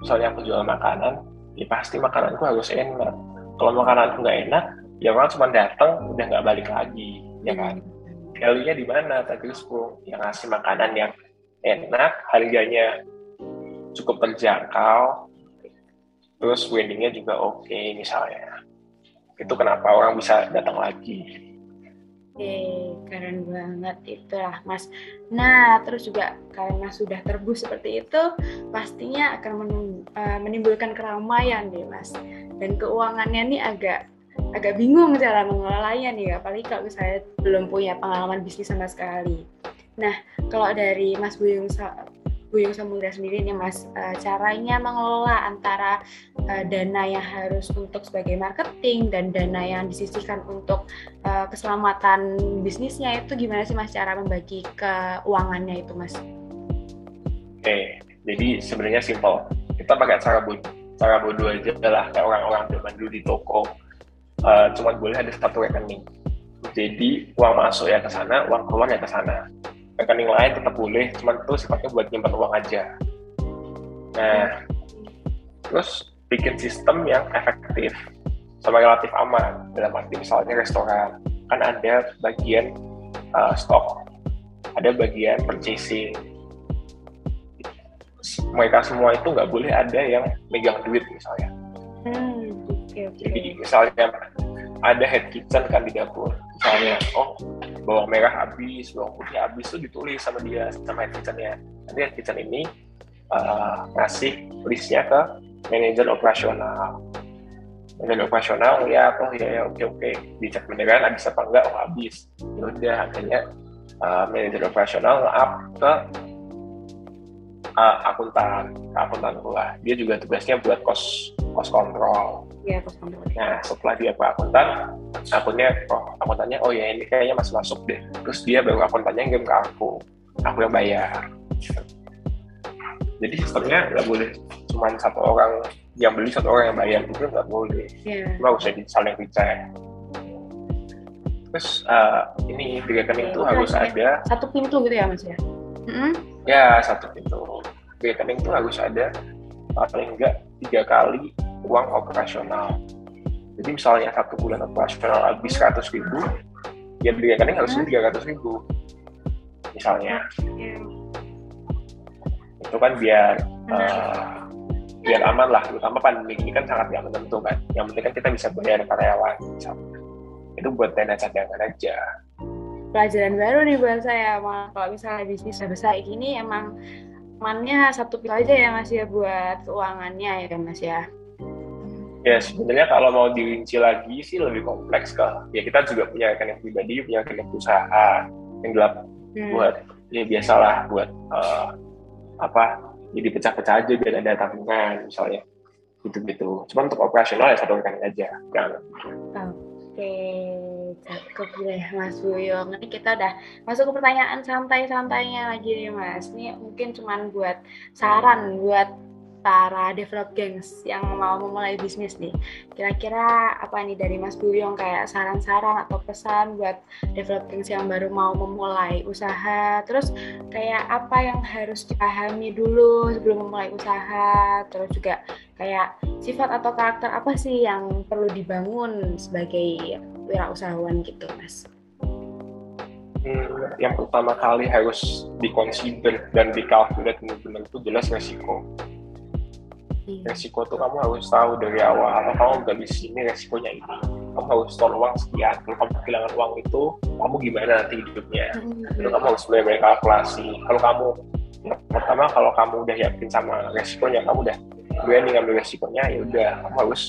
misalnya 0.00 0.32
aku 0.32 0.44
jual 0.44 0.60
makanan 0.64 1.24
ya 1.56 1.66
pasti 1.68 1.96
makananku 1.96 2.42
harus 2.44 2.68
enak. 2.68 3.14
Kalau 3.56 3.72
makananku 3.72 4.20
nggak 4.20 4.38
enak 4.48 4.64
ya 5.00 5.12
orang 5.12 5.32
cuma 5.32 5.46
datang 5.48 5.90
udah 6.12 6.24
nggak 6.28 6.44
balik 6.44 6.68
lagi 6.68 7.24
ya 7.44 7.54
kan? 7.56 7.80
Value-nya 8.36 8.74
di 8.76 8.84
mana? 8.84 9.24
Tadi 9.24 9.48
yang 10.04 10.20
ngasih 10.20 10.46
makanan 10.52 10.90
yang 10.92 11.12
enak 11.64 12.12
harganya 12.28 13.00
cukup 13.96 14.20
terjangkau 14.20 15.32
terus 16.36 16.68
weddingnya 16.68 17.08
juga 17.16 17.40
oke 17.40 17.64
okay, 17.64 17.96
misalnya. 17.96 18.60
Itu 19.40 19.56
kenapa 19.56 19.88
orang 19.88 20.20
bisa 20.20 20.52
datang 20.52 20.76
lagi 20.76 21.45
Oke, 22.36 22.92
keren 23.08 23.48
banget 23.48 23.96
itulah 24.04 24.60
Mas. 24.68 24.92
Nah, 25.32 25.80
terus 25.88 26.04
juga 26.04 26.36
karena 26.52 26.92
sudah 26.92 27.24
terbus 27.24 27.64
seperti 27.64 28.04
itu, 28.04 28.22
pastinya 28.68 29.40
akan 29.40 29.56
eh, 30.12 30.36
menimbulkan 30.44 30.92
keramaian 30.92 31.72
nih 31.72 31.88
Mas. 31.88 32.12
Dan 32.60 32.76
keuangannya 32.76 33.56
nih 33.56 33.60
agak 33.64 34.00
agak 34.52 34.76
bingung 34.76 35.16
cara 35.16 35.48
mengelolanya 35.48 36.12
nih, 36.12 36.36
apalagi 36.36 36.68
kalau 36.68 36.84
saya 36.92 37.24
belum 37.40 37.72
punya 37.72 37.96
pengalaman 37.96 38.44
bisnis 38.44 38.68
sama 38.68 38.84
sekali. 38.84 39.48
Nah, 39.96 40.12
kalau 40.52 40.68
dari 40.76 41.16
Mas 41.16 41.40
Buyung 41.40 41.72
Buyung 42.50 42.74
Samudra 42.74 43.10
sendiri 43.10 43.42
nih 43.42 43.56
Mas, 43.56 43.90
uh, 43.98 44.14
caranya 44.22 44.78
mengelola 44.78 45.50
antara 45.50 46.02
uh, 46.46 46.62
dana 46.66 47.02
yang 47.06 47.24
harus 47.24 47.70
untuk 47.74 48.06
sebagai 48.06 48.38
marketing 48.38 49.10
dan 49.10 49.34
dana 49.34 49.62
yang 49.62 49.90
disisihkan 49.90 50.42
untuk 50.46 50.86
uh, 51.26 51.46
keselamatan 51.50 52.38
bisnisnya 52.62 53.22
itu 53.22 53.34
gimana 53.34 53.66
sih 53.66 53.74
Mas 53.74 53.90
cara 53.90 54.14
membagi 54.14 54.62
keuangannya 54.78 55.82
itu 55.82 55.92
Mas? 55.98 56.14
Oke, 57.58 57.98
jadi 58.22 58.48
sebenarnya 58.62 59.02
simpel. 59.02 59.42
Kita 59.74 59.98
pakai 59.98 60.22
cara 60.22 60.38
bodoh, 60.46 60.72
cara 61.02 61.16
bodoh 61.18 61.50
aja 61.50 61.72
lah 61.82 62.06
kayak 62.14 62.26
orang-orang 62.26 62.62
zaman 62.70 62.92
dulu 62.94 63.10
di 63.10 63.20
toko. 63.26 63.60
Uh, 64.46 64.70
cuma 64.78 64.94
boleh 64.94 65.18
ada 65.18 65.32
satu 65.34 65.66
rekening. 65.66 66.06
Jadi 66.76 67.32
uang 67.40 67.54
masuk 67.56 67.88
ya 67.90 67.98
ke 67.98 68.10
sana, 68.10 68.46
uang 68.46 68.68
keluar 68.68 68.86
ya 68.86 69.00
ke 69.00 69.08
sana 69.08 69.48
rekening 70.06 70.30
lain 70.30 70.54
tetap 70.54 70.74
boleh 70.78 71.10
cuman 71.18 71.34
itu 71.42 71.54
sifatnya 71.58 71.90
buat 71.90 72.06
nyimpan 72.14 72.32
uang 72.38 72.52
aja. 72.54 72.82
Nah 74.14 74.62
terus 75.66 76.14
bikin 76.30 76.54
sistem 76.54 77.02
yang 77.10 77.26
efektif 77.34 77.90
sama 78.62 78.78
relatif 78.78 79.10
aman. 79.18 79.74
Dalam 79.74 79.98
arti 79.98 80.14
misalnya 80.14 80.54
restoran 80.62 81.18
kan 81.50 81.58
ada 81.58 82.14
bagian 82.22 82.70
uh, 83.34 83.50
stok 83.58 84.06
ada 84.78 84.94
bagian 84.94 85.42
purchasing. 85.42 86.14
Mereka 88.54 88.86
semua 88.86 89.14
itu 89.18 89.34
nggak 89.34 89.50
boleh 89.50 89.70
ada 89.74 90.00
yang 90.02 90.22
megang 90.54 90.78
duit 90.86 91.02
misalnya. 91.10 91.50
Hmm, 92.06 92.54
okay, 92.70 93.10
okay. 93.10 93.26
jadi 93.26 93.40
misalnya 93.58 94.06
ada 94.86 95.04
head 95.06 95.26
kitchen 95.34 95.64
kan 95.66 95.82
di 95.82 95.90
dapur 95.90 96.30
misalnya 96.30 96.94
oh 97.18 97.34
bawang 97.86 98.10
merah 98.10 98.44
habis 98.44 98.90
bawang 98.90 99.14
putih 99.14 99.38
habis 99.38 99.66
itu 99.70 99.86
ditulis 99.86 100.18
sama 100.18 100.42
dia 100.42 100.68
sama 100.82 101.06
head 101.06 101.14
kitchennya 101.14 101.52
nanti 101.86 102.00
head 102.02 102.12
kitchen 102.18 102.36
ini 102.42 102.62
uh, 103.30 103.86
ngasih 103.94 104.50
listnya 104.66 105.06
ke 105.06 105.20
manajer 105.70 106.06
operasional. 106.10 106.98
Manajer 107.96 108.28
operasional 108.28 108.74
ya 108.90 109.14
oh 109.16 109.30
ya 109.32 109.48
ya 109.48 109.62
oke 109.66 109.82
oke 109.86 110.10
dicek 110.42 110.62
beneran 110.68 111.06
habis 111.06 111.30
apa 111.30 111.42
enggak? 111.48 111.64
Oh 111.70 111.76
habis. 111.78 112.14
Ya 112.42 112.64
udah 112.68 112.96
akhirnya 113.08 113.40
uh, 114.02 114.24
manajer 114.28 114.62
operasional 114.66 115.16
up 115.30 115.50
ke 115.78 115.92
uh, 117.76 117.96
akuntan 118.12 118.74
akuntan 118.96 119.34
pula 119.40 119.66
dia 119.84 119.94
juga 119.96 120.20
tugasnya 120.20 120.60
buat 120.60 120.80
kos 120.84 121.32
kos 121.54 121.68
kontrol 121.72 122.48
Iya, 122.66 122.82
kontrol. 122.82 123.22
Nah, 123.38 123.62
setelah 123.62 123.94
dia 123.94 124.10
ke 124.10 124.24
akuntan, 124.26 124.66
akunnya, 125.30 125.68
oh, 125.86 126.02
akuntannya, 126.18 126.58
oh 126.66 126.74
ya 126.74 126.90
ini 126.90 127.06
kayaknya 127.06 127.38
masih 127.38 127.54
masuk 127.54 127.78
deh. 127.86 128.02
Terus 128.26 128.42
dia 128.42 128.58
baru 128.58 128.82
akuntannya 128.82 129.22
ngirim 129.30 129.46
ke 129.46 129.54
aku. 129.54 130.02
Aku 130.42 130.58
yang 130.66 130.74
bayar. 130.74 131.30
Jadi 133.16 133.34
sistemnya 133.40 133.88
nggak 133.94 134.04
boleh 134.10 134.28
cuma 134.68 134.92
satu 134.98 135.20
orang 135.22 135.64
yang 135.96 136.12
beli 136.12 136.28
satu 136.28 136.52
orang 136.52 136.74
yang 136.74 136.76
bayar 136.76 137.00
itu 137.06 137.24
nggak 137.24 137.48
boleh. 137.48 137.86
Yeah. 138.04 138.34
Cuma 138.36 138.58
usah 138.58 138.74
saling 138.90 139.14
dicek. 139.16 139.56
Terus 141.54 141.86
uh, 141.88 142.36
ini 142.50 142.84
di 142.84 142.92
rekening 142.92 143.32
itu 143.32 143.40
harus 143.40 143.72
ada 143.72 144.20
satu 144.28 144.52
pintu 144.52 144.84
gitu 144.84 144.92
ya 144.92 145.08
mas 145.08 145.24
ya? 145.24 145.38
Mm-hmm. 145.88 146.12
Ya 146.44 146.82
satu 146.84 147.08
pintu. 147.16 147.64
Di 147.96 148.12
rekening 148.12 148.36
itu 148.42 148.50
harus 148.52 148.76
ada 148.76 149.08
paling 149.72 150.18
enggak 150.18 150.44
tiga 150.60 150.84
kali 150.84 151.32
uang 151.66 151.86
operasional. 151.90 152.78
Jadi 153.56 153.70
misalnya 153.74 154.10
satu 154.14 154.38
bulan 154.38 154.62
operasional 154.62 155.34
habis 155.34 155.58
100 155.58 155.82
ribu, 155.96 156.18
ya 157.02 157.10
di 157.12 157.22
rekening 157.24 157.56
harus 157.56 157.72
tiga 157.74 158.08
ratus 158.08 158.24
ribu. 158.28 158.62
Misalnya, 159.72 160.24
itu 162.64 162.76
kan 162.76 162.92
biar 162.96 163.34
uh, 163.72 164.48
biar 165.04 165.20
aman 165.24 165.48
lah. 165.52 165.62
Terutama 165.68 166.00
pandemi 166.00 166.36
ini 166.38 166.52
kan 166.52 166.64
sangat 166.68 166.92
nggak 166.92 167.04
menentu 167.12 167.38
kan. 167.40 167.56
Yang 167.72 167.84
penting 167.92 168.04
kan 168.04 168.14
kita 168.14 168.28
bisa 168.32 168.46
bayar 168.56 168.80
karyawan. 168.84 169.36
Misalnya. 169.56 169.98
Itu 170.56 170.68
buat 170.72 170.96
dana 170.96 171.12
cadangan 171.16 171.60
aja 171.60 171.96
pelajaran 172.96 173.36
baru 173.36 173.58
nih 173.68 173.76
buat 173.76 174.00
saya. 174.08 174.40
Malah 174.40 174.72
kalau 174.72 174.96
misalnya 174.96 175.28
bisnis 175.28 175.60
besar 175.60 176.00
ini 176.00 176.40
emang 176.40 176.80
mannya 177.36 177.92
satu 177.92 178.16
pil 178.16 178.32
aja 178.32 178.52
ya 178.52 178.72
mas 178.72 178.88
ya 178.88 179.04
buat 179.04 179.68
keuangannya 179.68 180.32
ya 180.44 180.46
kan 180.48 180.60
mas 180.64 180.80
ya 180.80 181.04
ya 182.26 182.42
sebenarnya 182.42 182.90
kalau 182.90 183.14
mau 183.14 183.30
dirinci 183.30 183.78
lagi 183.78 184.18
sih 184.18 184.42
lebih 184.42 184.66
kompleks 184.66 185.14
kak 185.14 185.46
ya 185.54 185.62
kita 185.62 185.86
juga 185.86 186.10
punya 186.10 186.34
rekening 186.34 186.58
pribadi 186.58 186.94
punya 187.06 187.22
rekening 187.22 187.48
usaha 187.54 188.26
yang 188.66 188.72
gelap 188.74 189.06
hmm. 189.38 189.50
buat 189.54 189.74
ya 190.10 190.26
biasalah 190.26 190.90
buat 190.90 191.08
uh, 191.30 191.70
apa 192.42 192.82
jadi 193.14 193.28
pecah-pecah 193.30 193.74
aja 193.80 193.92
biar 193.96 194.14
ada 194.20 194.36
tabungan 194.36 195.06
misalnya. 195.06 195.40
Gitu-gitu 196.02 196.66
cuma 196.70 196.86
untuk 196.86 197.02
operasional 197.02 197.54
ya 197.54 197.58
satu 197.58 197.78
rekening 197.78 198.02
aja 198.02 198.28
kan 198.54 198.78
oke 199.34 200.14
cakep 201.02 201.50
deh 201.62 201.84
Mas 201.94 202.18
Buyong 202.22 202.74
ini 202.78 202.86
kita 202.86 203.18
udah 203.18 203.32
masuk 203.66 203.90
ke 203.90 203.92
pertanyaan 204.02 204.42
santai-santainya 204.42 205.54
lagi 205.54 205.70
nih 205.70 205.90
Mas. 205.94 206.30
Ini 206.30 206.58
mungkin 206.58 206.94
cuman 206.94 207.30
buat 207.30 207.58
saran 207.94 208.58
buat 208.62 208.86
para 209.44 209.92
develop 209.96 210.32
gangs 210.36 210.82
yang 210.84 211.02
mau 211.16 211.40
memulai 211.40 211.78
bisnis 211.78 212.16
nih. 212.16 212.32
Kira-kira 212.74 213.56
apa 213.60 213.80
nih 213.82 213.96
dari 213.96 214.16
Mas 214.16 214.34
Buyong 214.36 214.76
kayak 214.76 215.08
saran-saran 215.08 215.86
atau 215.86 216.02
pesan 216.04 216.60
buat 216.60 216.80
develop 217.16 217.48
gangs 217.48 217.68
yang 217.72 217.86
baru 217.86 218.12
mau 218.12 218.32
memulai 218.34 219.06
usaha? 219.06 219.80
Terus 219.84 220.10
kayak 220.50 220.84
apa 220.88 221.18
yang 221.22 221.40
harus 221.44 221.86
dipahami 221.86 222.52
dulu 222.52 223.12
sebelum 223.12 223.46
memulai 223.46 223.70
usaha? 223.72 224.62
Terus 224.68 224.90
juga 224.92 225.22
kayak 225.56 225.96
sifat 226.20 226.60
atau 226.60 226.72
karakter 226.76 227.10
apa 227.12 227.32
sih 227.38 227.64
yang 227.64 228.04
perlu 228.06 228.28
dibangun 228.32 229.16
sebagai 229.16 230.00
wirausahawan 230.26 231.06
gitu, 231.06 231.26
Mas? 231.38 231.64
Hmm, 233.26 233.74
yang 233.82 233.98
pertama 233.98 234.38
kali 234.38 234.70
harus 234.70 235.26
dikonsider 235.42 236.30
dan 236.30 236.54
dikalkulasi 236.54 237.26
benar-benar 237.26 237.66
itu 237.66 237.78
jelas 237.82 238.06
resiko. 238.06 238.62
Resiko 240.26 240.62
tuh 240.66 240.78
kamu 240.78 240.96
harus 241.02 241.26
tahu 241.26 241.58
dari 241.58 241.82
awal. 241.82 242.10
Atau 242.22 242.32
kamu 242.38 242.52
nggak 242.62 242.76
bisa 242.82 242.96
ini 243.06 243.20
resikonya 243.26 243.70
ini. 243.74 243.96
Kamu 244.36 244.46
harus 244.46 244.70
store 244.74 244.94
uang 244.94 245.14
sekian. 245.18 245.56
Kalau 245.66 245.76
kamu 245.82 245.92
kehilangan 246.04 246.32
uang 246.38 246.52
itu 246.62 246.82
kamu 247.02 247.34
gimana 247.42 247.70
nanti 247.82 247.94
hidupnya? 248.00 248.46
Mm 248.62 249.06
kamu 249.06 249.24
harus 249.32 249.42
mulai 249.48 249.62
banyak 249.64 249.82
kalkulasi. 249.82 250.48
Kalau 250.66 250.80
kamu 250.80 251.06
pertama 251.90 252.24
kalau 252.30 252.50
kamu 252.54 252.74
udah 252.86 252.96
yakin 253.00 253.28
sama 253.32 253.54
resikonya 253.74 254.20
kamu 254.22 254.38
udah 254.46 254.56
berani 255.02 255.28
ngambil 255.34 255.54
resikonya 255.58 256.02
ya 256.06 256.18
udah. 256.22 256.50
Kamu 256.68 256.76
harus 256.86 257.02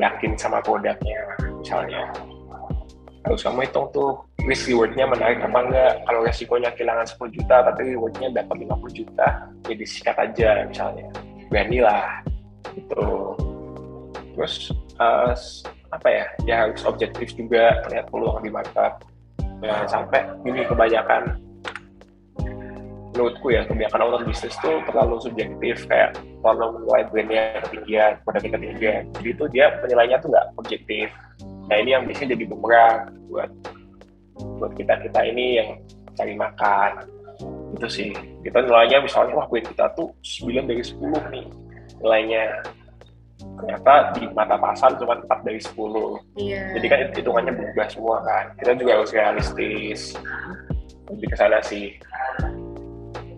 yakin 0.00 0.30
sama 0.34 0.58
produknya 0.64 1.18
misalnya. 1.60 2.10
Harus 3.22 3.40
kamu 3.46 3.62
hitung 3.62 3.86
tuh 3.94 4.18
risk 4.42 4.66
rewardnya 4.66 5.06
menarik 5.06 5.38
apa 5.38 5.58
enggak. 5.62 5.92
Kalau 6.02 6.20
resikonya 6.26 6.70
kehilangan 6.74 7.06
10 7.06 7.36
juta 7.38 7.56
tapi 7.62 7.80
rewardnya 7.94 8.28
dapat 8.34 8.56
50 8.66 8.98
juta 8.98 9.26
jadi 9.62 9.84
ya 9.86 9.88
sikat 9.88 10.16
aja 10.18 10.48
misalnya 10.66 11.06
beranilah 11.52 12.24
gitu. 12.72 13.36
Terus 14.32 14.72
uh, 14.96 15.36
apa 15.92 16.08
ya 16.08 16.26
ya 16.48 16.54
harus 16.64 16.80
objektif 16.88 17.36
juga 17.36 17.84
melihat 17.84 18.08
peluang 18.08 18.40
di 18.40 18.48
market. 18.48 18.92
Jangan 19.60 19.86
sampai 19.86 20.20
ini 20.48 20.64
kebanyakan 20.64 21.36
menurutku 23.12 23.52
ya 23.52 23.68
kebanyakan 23.68 24.00
orang 24.08 24.22
bisnis 24.24 24.56
tuh 24.64 24.80
terlalu 24.88 25.20
subjektif 25.20 25.84
kayak 25.84 26.16
terlalu 26.40 26.80
menilai 26.80 27.02
brandnya 27.12 27.44
ketinggian 27.68 28.12
produknya 28.24 28.50
ketinggian. 28.56 29.02
Jadi 29.20 29.28
itu 29.36 29.44
dia 29.52 29.66
penilainya 29.84 30.16
tuh 30.24 30.28
nggak 30.32 30.46
objektif. 30.56 31.06
Nah 31.68 31.76
ini 31.76 31.90
yang 31.92 32.08
biasanya 32.08 32.34
jadi 32.34 32.44
bumerang 32.48 32.98
buat 33.28 33.50
buat 34.58 34.72
kita 34.74 34.94
kita 35.06 35.20
ini 35.28 35.46
yang 35.60 35.68
cari 36.16 36.34
makan 36.34 36.90
itu 37.72 37.88
sih. 37.88 38.10
Kita 38.44 38.58
nilainya 38.64 39.00
misalnya 39.00 39.32
wah 39.36 39.46
buat 39.48 39.64
kita 39.64 39.92
tuh 39.96 40.12
9 40.20 40.68
dari 40.68 40.82
10 40.84 41.32
nih. 41.32 41.46
Nilainya 42.02 42.42
ternyata 43.42 44.14
di 44.14 44.22
mata 44.30 44.54
pasar 44.54 44.94
cuma 45.02 45.18
4 45.18 45.42
dari 45.42 45.58
10 45.58 45.74
iya. 46.38 46.62
jadi 46.78 46.86
kan 46.86 46.98
hitungannya 47.16 47.52
berubah 47.56 47.86
semua 47.90 48.16
kan. 48.22 48.44
Kita 48.60 48.70
juga 48.78 48.92
harus 49.00 49.10
realistis. 49.10 50.00
Lebih 51.10 51.28
ke 51.32 51.36
sana 51.36 51.58
sih. 51.64 51.96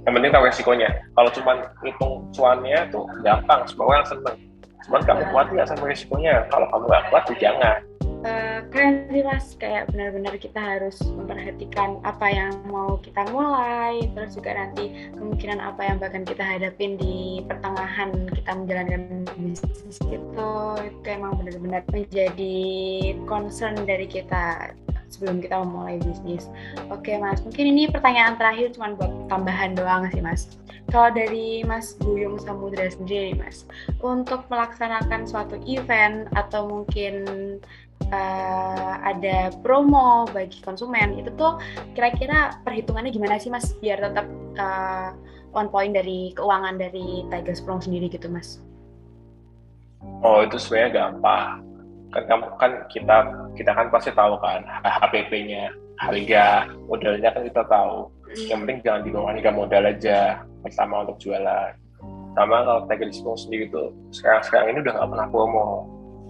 Yang 0.05 0.13
penting 0.21 0.33
tahu 0.33 0.45
resikonya. 0.45 0.91
Kalau 1.17 1.31
cuma 1.33 1.53
hitung 1.81 2.15
cuannya 2.37 2.79
tuh 2.93 3.05
gampang. 3.25 3.65
Semua 3.65 3.97
orang 3.97 4.05
seneng. 4.05 4.37
Cuman 4.85 5.01
kamu 5.09 5.23
kuat 5.33 5.47
nggak 5.49 5.69
sama 5.73 5.85
resikonya. 5.89 6.45
Kalau 6.53 6.67
kamu 6.69 6.85
nggak 6.91 7.05
kuat 7.09 7.23
tuh 7.25 7.37
jangan 7.41 7.81
uh, 8.25 8.61
keren 8.73 9.07
sih 9.13 9.23
mas 9.23 9.55
kayak 9.61 9.87
benar-benar 9.93 10.35
kita 10.41 10.59
harus 10.59 10.99
memperhatikan 11.05 12.01
apa 12.03 12.27
yang 12.33 12.53
mau 12.67 12.97
kita 12.99 13.23
mulai 13.31 14.09
terus 14.17 14.35
juga 14.35 14.57
nanti 14.57 15.13
kemungkinan 15.15 15.61
apa 15.61 15.81
yang 15.85 15.97
bahkan 16.01 16.25
kita 16.25 16.43
hadapin 16.43 16.97
di 16.97 17.45
pertengahan 17.47 18.11
kita 18.33 18.51
menjalankan 18.57 19.03
bisnis 19.39 20.01
itu 20.09 20.51
itu 20.81 21.07
emang 21.07 21.37
benar-benar 21.39 21.85
menjadi 21.93 22.57
concern 23.29 23.77
dari 23.85 24.09
kita 24.09 24.73
sebelum 25.15 25.39
kita 25.39 25.63
memulai 25.63 26.03
bisnis. 26.03 26.51
Oke 26.91 27.15
mas, 27.23 27.39
mungkin 27.47 27.71
ini 27.71 27.87
pertanyaan 27.87 28.35
terakhir 28.35 28.75
cuma 28.75 28.99
buat 28.99 29.15
tambahan 29.31 29.79
doang 29.79 30.11
sih 30.11 30.19
mas. 30.19 30.51
Kalau 30.93 31.11
dari 31.11 31.65
Mas 31.65 31.97
Buyung 31.97 32.37
Samudra 32.39 32.87
sendiri 32.93 33.35
mas, 33.35 33.65
untuk 34.05 34.45
melaksanakan 34.53 35.25
suatu 35.25 35.57
event 35.65 36.29
atau 36.37 36.69
mungkin 36.69 37.25
uh, 38.15 38.95
ada 39.05 39.53
promo 39.61 40.27
bagi 40.31 40.59
konsumen 40.65 41.19
itu 41.21 41.31
tuh 41.37 41.61
kira-kira 41.93 42.59
perhitungannya 42.67 43.13
gimana 43.15 43.39
sih 43.41 43.53
mas? 43.53 43.77
Biar 43.79 44.01
tetap 44.01 44.27
uh, 44.59 45.11
on 45.55 45.71
point 45.71 45.95
dari 45.95 46.35
keuangan 46.35 46.77
dari 46.77 47.25
Tiger 47.31 47.55
Sprong 47.55 47.81
sendiri 47.81 48.11
gitu 48.11 48.27
mas? 48.29 48.61
Oh 50.21 50.45
itu 50.45 50.57
sebenarnya 50.61 50.91
gampang. 51.09 51.65
Kan 52.13 52.23
kamu 52.31 52.45
kan 52.61 52.73
kita 52.93 53.17
kita 53.59 53.71
kan 53.73 53.87
pasti 53.91 54.11
tahu 54.13 54.39
kan 54.39 54.63
HPP-nya 54.83 55.73
harga 55.99 56.69
modalnya 56.91 57.31
kan 57.33 57.43
kita 57.47 57.63
tahu. 57.67 58.11
Yang 58.35 58.59
penting 58.67 58.79
jangan 58.83 59.03
di 59.07 59.11
bawah 59.15 59.29
harga 59.31 59.51
modal 59.55 59.83
aja 59.87 60.19
pertama 60.61 61.07
untuk 61.07 61.17
jualan. 61.23 61.73
Sama 62.35 62.67
kalau 62.67 62.83
Tiger 62.91 63.11
Sprong 63.15 63.39
sendiri 63.39 63.71
tuh 63.71 63.95
sekarang 64.11 64.43
sekarang 64.43 64.67
ini 64.75 64.79
udah 64.83 64.93
nggak 64.99 65.11
pernah 65.15 65.29
promo 65.31 65.69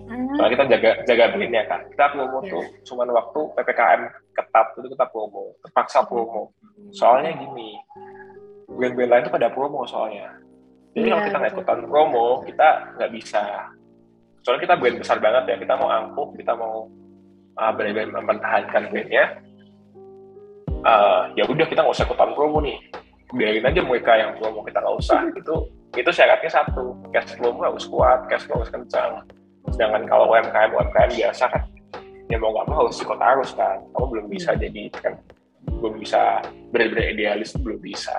Soalnya 0.05 0.53
kita 0.53 0.65
jaga 0.77 0.91
jaga 1.09 1.25
brandnya 1.33 1.63
kan. 1.65 1.81
Kita 1.89 2.05
promo 2.13 2.39
yeah. 2.45 2.53
tuh 2.53 2.65
cuma 2.85 3.03
waktu 3.09 3.41
ppkm 3.57 4.01
ketat 4.37 4.67
itu 4.77 4.89
kita 4.93 5.07
promo, 5.09 5.45
terpaksa 5.65 6.01
promo. 6.05 6.53
Soalnya 6.93 7.33
gini, 7.39 7.79
brand-brand 8.69 9.11
lain 9.11 9.23
itu 9.25 9.33
pada 9.33 9.49
promo 9.49 9.89
soalnya. 9.89 10.29
Jadi 10.93 11.09
yeah, 11.09 11.17
kalau 11.17 11.27
kita 11.27 11.37
nggak 11.41 11.53
ikutan 11.57 11.81
promo, 11.89 12.27
kita 12.45 12.69
nggak 13.01 13.13
bisa. 13.17 13.43
Soalnya 14.45 14.63
kita 14.69 14.75
brand 14.77 14.97
besar 15.01 15.17
banget 15.25 15.45
ya, 15.49 15.57
kita 15.57 15.75
mau 15.81 15.89
angkuh, 15.89 16.29
kita 16.37 16.53
mau 16.53 16.77
uh, 17.57 17.73
brand-brand 17.73 18.11
mempertahankan 18.13 18.83
brandnya. 18.93 19.25
Uh, 20.85 21.33
ya 21.33 21.49
udah 21.49 21.65
kita 21.65 21.81
nggak 21.81 21.97
usah 21.97 22.05
ikutan 22.05 22.37
promo 22.37 22.61
nih, 22.61 22.77
biarin 23.33 23.65
aja 23.65 23.81
mereka 23.81 24.13
yang 24.21 24.37
promo 24.37 24.61
kita 24.69 24.85
nggak 24.85 24.97
usah. 25.01 25.25
Itu 25.33 25.73
itu 25.97 26.11
syaratnya 26.13 26.51
satu, 26.51 26.93
cash 27.15 27.39
flow 27.41 27.57
harus 27.57 27.89
kuat, 27.89 28.29
cash 28.29 28.45
flow 28.45 28.61
harus 28.61 28.69
kencang 28.69 29.25
sedangkan 29.73 30.05
kalau 30.05 30.29
UMKM 30.33 30.71
UMKM 30.77 31.11
biasa 31.17 31.45
kan 31.49 31.63
ya 32.29 32.37
mau 32.41 32.51
nggak 32.53 32.67
mau 32.69 32.77
harus 32.85 33.01
ikut 33.01 33.21
arus 33.21 33.51
kan. 33.57 33.79
Kamu 33.95 34.07
belum 34.11 34.27
bisa 34.29 34.51
hmm. 34.53 34.61
jadi 34.61 34.83
kan 35.01 35.15
belum 35.81 35.95
bisa 36.01 36.45
benar-benar 36.73 37.07
idealis 37.17 37.57
belum 37.57 37.81
bisa. 37.81 38.17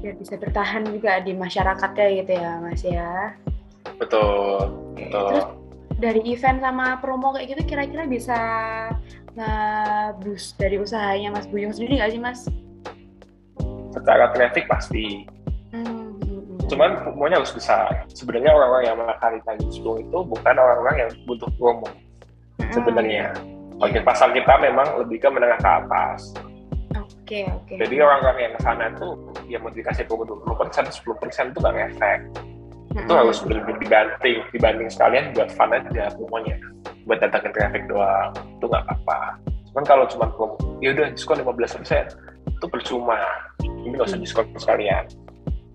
Biar 0.00 0.14
bisa 0.20 0.34
bertahan 0.36 0.84
juga 0.88 1.18
di 1.24 1.32
masyarakatnya 1.32 2.06
gitu 2.24 2.32
ya 2.36 2.50
mas 2.60 2.82
ya. 2.84 3.12
Betul 3.96 4.72
betul. 4.96 5.28
Terus, 5.32 5.46
dari 5.96 6.20
event 6.28 6.60
sama 6.60 7.00
promo 7.00 7.32
kayak 7.32 7.56
gitu 7.56 7.62
kira-kira 7.72 8.04
bisa 8.04 8.38
nge-boost 9.36 10.56
dari 10.60 10.76
usahanya 10.80 11.32
Mas 11.32 11.48
Buyung 11.48 11.72
sendiri 11.72 12.00
nggak 12.00 12.12
sih 12.12 12.20
Mas? 12.20 12.40
Secara 13.92 14.32
traffic 14.36 14.68
pasti, 14.68 15.24
cuman 16.66 16.90
promonya 17.02 17.36
harus 17.38 17.54
besar 17.54 18.06
sebenarnya 18.10 18.50
orang-orang 18.50 18.84
yang 18.90 18.98
makan 18.98 19.32
di 19.38 19.70
Sprung 19.70 20.02
itu 20.02 20.18
bukan 20.26 20.54
orang-orang 20.54 21.06
yang 21.06 21.10
butuh 21.26 21.50
promo 21.58 21.86
sebenarnya 22.74 23.30
Oke, 23.76 24.00
pasar 24.00 24.32
kita 24.32 24.56
memang 24.56 25.04
lebih 25.04 25.20
ke 25.20 25.28
menengah 25.28 25.60
ke 25.60 25.68
atas. 25.68 26.32
Oke, 26.96 27.04
okay, 27.28 27.44
oke. 27.44 27.68
Okay. 27.68 27.76
Jadi 27.84 27.94
orang-orang 28.00 28.38
yang 28.40 28.52
ke 28.56 28.60
sana 28.64 28.84
tuh 28.96 29.12
yang 29.52 29.60
mau 29.60 29.68
dikasih 29.68 30.08
promo 30.08 30.24
20%, 30.24 30.88
10% 30.88 31.52
itu 31.52 31.58
nggak 31.60 31.76
efek. 31.92 32.18
Mm-hmm. 32.24 33.04
Itu 33.04 33.12
harus 33.12 33.36
lebih 33.44 33.76
dibanting, 33.76 34.38
dibanding 34.48 34.88
sekalian 34.88 35.36
buat 35.36 35.52
fun 35.52 35.76
aja 35.76 36.08
promonya. 36.16 36.56
Buat 37.04 37.20
datangin 37.20 37.52
traffic 37.52 37.84
doang, 37.84 38.32
itu 38.32 38.64
nggak 38.64 38.84
apa-apa. 38.88 39.20
Cuman 39.44 39.84
kalau 39.84 40.04
cuma 40.08 40.26
promo, 40.32 40.56
ya 40.80 40.96
udah 40.96 41.12
diskon 41.12 41.44
15%, 41.44 42.16
itu 42.56 42.66
percuma. 42.72 43.20
Ini 43.60 43.92
nggak 43.92 44.08
usah 44.08 44.16
diskon 44.16 44.48
sekalian 44.56 45.04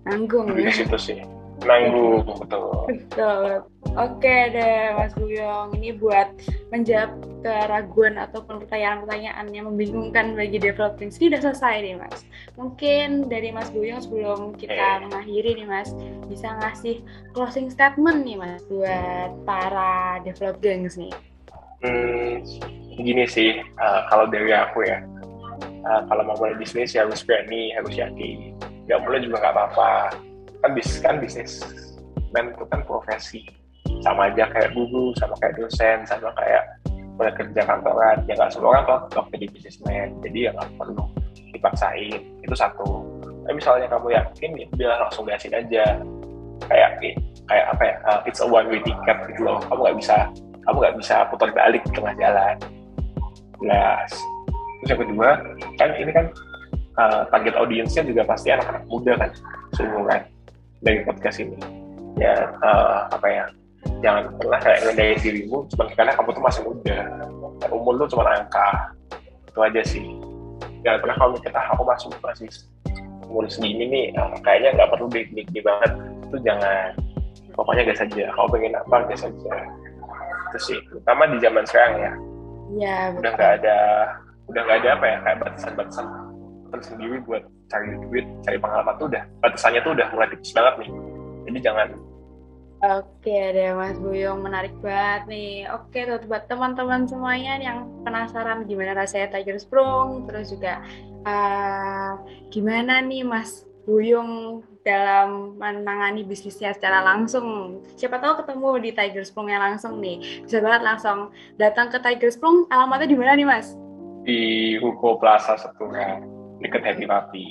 nanggung 0.06 0.50
ya. 0.58 0.72
situ 0.72 0.98
sih. 0.98 1.18
Nanggung 1.62 2.26
betul. 2.26 2.90
betul. 2.90 3.62
Oke 3.92 4.36
deh 4.50 4.96
Mas 4.98 5.14
Buyong 5.14 5.76
ini 5.78 5.94
buat 5.94 6.32
menjawab 6.74 7.12
keraguan 7.44 8.18
ataupun 8.18 8.64
pertanyaan-pertanyaan 8.66 9.46
yang 9.52 9.68
membingungkan 9.70 10.34
bagi 10.34 10.58
developing 10.58 11.12
ini 11.12 11.30
udah 11.30 11.40
selesai 11.44 11.74
nih 11.86 11.94
Mas. 12.00 12.26
Mungkin 12.58 13.30
dari 13.30 13.54
Mas 13.54 13.70
Buyong 13.70 14.02
sebelum 14.02 14.58
kita 14.58 14.74
eh. 14.74 15.06
mengakhiri 15.06 15.60
nih 15.62 15.68
Mas 15.68 15.94
bisa 16.26 16.50
ngasih 16.64 17.04
closing 17.30 17.70
statement 17.70 18.26
nih 18.26 18.40
Mas 18.40 18.62
buat 18.66 19.30
para 19.46 20.18
developing 20.26 20.90
nih. 20.90 21.14
Hmm, 21.82 22.42
gini 22.98 23.26
sih. 23.28 23.62
Uh, 23.78 24.02
kalau 24.10 24.26
dari 24.26 24.50
aku 24.50 24.82
ya 24.82 24.98
uh, 25.86 26.02
kalau 26.08 26.22
mau 26.26 26.36
mulai 26.38 26.56
bisnis 26.58 26.94
ya 26.94 27.06
harus 27.06 27.22
berani 27.22 27.74
harus 27.74 27.94
yakin 27.94 28.54
nggak 28.86 29.00
boleh 29.02 29.18
juga 29.22 29.36
nggak 29.42 29.54
apa-apa. 29.54 29.92
Kan 30.62 30.70
bisnis 30.78 30.98
kan 31.02 31.16
bisnis 31.18 31.52
men 32.32 32.54
itu 32.56 32.64
kan 32.68 32.80
profesi. 32.84 33.42
Sama 34.02 34.32
aja 34.32 34.48
kayak 34.50 34.72
guru 34.74 35.12
sama 35.20 35.36
kayak 35.38 35.60
dosen 35.60 36.02
sama 36.08 36.32
kayak 36.34 36.64
kerja 37.38 37.62
kantoran. 37.62 38.18
Ya 38.26 38.34
nggak 38.34 38.50
semua 38.50 38.82
orang 38.82 39.06
tuh 39.12 39.24
jadi 39.30 39.46
bisnismen 39.52 40.08
jadi 40.26 40.38
ya 40.48 40.50
nggak 40.56 40.70
perlu 40.80 41.04
dipaksain. 41.54 42.20
Itu 42.42 42.54
satu. 42.56 43.04
Tapi 43.46 43.54
misalnya 43.58 43.86
kamu 43.90 44.14
yakin 44.14 44.50
ya 44.58 44.66
udah 44.74 44.98
langsung 45.06 45.24
gasin 45.28 45.54
aja. 45.54 45.84
Kayak 46.66 46.90
kayak 47.50 47.66
apa 47.74 47.82
ya 47.82 47.94
uh, 48.06 48.20
it's 48.24 48.40
a 48.40 48.46
one 48.46 48.66
way 48.70 48.80
ticket 48.82 49.18
gitu 49.30 49.42
loh. 49.46 49.58
Kamu 49.70 49.80
nggak 49.86 49.98
bisa 49.98 50.16
kamu 50.62 50.76
nggak 50.78 50.96
bisa 50.98 51.16
putar 51.30 51.50
balik 51.54 51.82
di 51.86 51.92
tengah 51.94 52.14
jalan. 52.18 52.56
Jelas. 53.62 54.10
Terus 54.82 54.88
yang 54.90 55.00
kedua 55.06 55.28
kan 55.78 55.90
ini 55.94 56.10
kan 56.10 56.26
uh, 56.98 57.22
target 57.28 57.54
audiensnya 57.56 58.02
juga 58.04 58.22
pasti 58.26 58.52
anak-anak 58.52 58.84
muda 58.88 59.12
kan 59.16 59.30
seumuran 59.76 60.20
dari 60.82 60.98
podcast 61.06 61.38
ini. 61.40 61.56
Ya 62.20 62.52
uh, 62.60 63.08
apa 63.08 63.26
ya 63.28 63.44
jangan 64.04 64.30
pernah 64.38 64.60
kayak 64.60 64.78
ngedayin 64.86 65.18
dirimu 65.22 65.58
cuma 65.72 65.84
karena 65.94 66.12
kamu 66.14 66.30
tuh 66.34 66.44
masih 66.44 66.62
muda. 66.66 66.98
Umur 67.70 67.92
lu 68.02 68.04
cuma 68.10 68.26
angka 68.28 68.92
itu 69.48 69.60
aja 69.62 69.82
sih. 69.86 70.04
Jangan 70.82 70.98
pernah 70.98 71.16
kalau 71.16 71.38
kita 71.38 71.58
ah, 71.58 71.66
aku 71.72 71.82
masih 71.86 72.08
masih 72.20 72.48
umur 73.30 73.46
segini 73.48 73.84
nih 73.88 74.06
uh, 74.18 74.34
kayaknya 74.42 74.76
nggak 74.76 74.90
perlu 74.92 75.06
di, 75.08 75.22
di, 75.32 75.42
di 75.48 75.60
banget. 75.62 75.92
Itu 76.28 76.36
jangan. 76.42 76.98
Pokoknya 77.52 77.84
gas 77.84 78.00
saja 78.00 78.32
kalau 78.32 78.48
pengen 78.48 78.72
apa 78.72 78.96
gas 79.12 79.28
saja 79.28 79.54
itu 80.52 80.58
sih 80.68 80.78
terutama 80.88 81.28
di 81.32 81.36
zaman 81.40 81.64
sekarang 81.64 81.94
ya. 82.00 82.12
Ya 82.72 82.96
udah 83.12 83.30
nggak 83.36 83.52
ada 83.60 83.78
udah 84.48 84.60
nggak 84.68 84.78
ada 84.84 84.88
apa 84.96 85.04
ya 85.04 85.16
kayak 85.24 85.38
batasan-batasan 85.44 86.06
sendiri 86.80 87.20
buat 87.28 87.44
cari 87.68 87.92
duit, 88.08 88.24
cari 88.48 88.56
pengalaman 88.56 88.96
tuh 88.96 89.12
udah 89.12 89.22
batasannya 89.44 89.80
tuh 89.84 89.92
udah 89.92 90.06
mulai 90.16 90.28
tipis 90.32 90.56
banget 90.56 90.74
nih. 90.80 90.90
Jadi 91.44 91.58
jangan 91.60 91.88
Oke 92.82 93.54
deh 93.54 93.70
Mas 93.78 93.94
Buyung, 93.94 94.42
menarik 94.42 94.74
banget 94.82 95.30
nih. 95.30 95.70
Oke 95.70 96.02
tuh 96.02 96.18
buat 96.26 96.50
teman-teman 96.50 97.06
semuanya 97.06 97.54
yang 97.62 97.86
penasaran 98.02 98.66
gimana 98.66 98.98
rasanya 98.98 99.38
Tiger 99.38 99.54
Sprung, 99.62 100.26
terus 100.26 100.50
juga 100.50 100.82
uh, 101.22 102.18
gimana 102.50 102.98
nih 102.98 103.22
Mas 103.22 103.62
Buyung 103.86 104.62
dalam 104.82 105.54
menangani 105.62 106.26
bisnisnya 106.26 106.74
secara 106.74 107.06
langsung. 107.06 107.78
Siapa 107.94 108.18
tahu 108.18 108.42
ketemu 108.42 108.70
di 108.82 108.90
Tiger 108.90 109.22
Sprung 109.22 109.46
yang 109.46 109.62
langsung 109.62 110.02
nih. 110.02 110.42
Bisa 110.42 110.58
banget 110.58 110.82
langsung 110.82 111.30
datang 111.62 111.86
ke 111.86 112.02
Tiger 112.02 112.34
Sprung. 112.34 112.66
Alamatnya 112.66 113.14
di 113.14 113.14
mana 113.14 113.38
nih 113.38 113.46
Mas? 113.46 113.78
Di 114.26 114.74
Ruko 114.82 115.22
Plaza 115.22 115.54
Setunga 115.54 116.18
deket 116.62 116.82
Happy 116.86 117.04
Papi. 117.04 117.46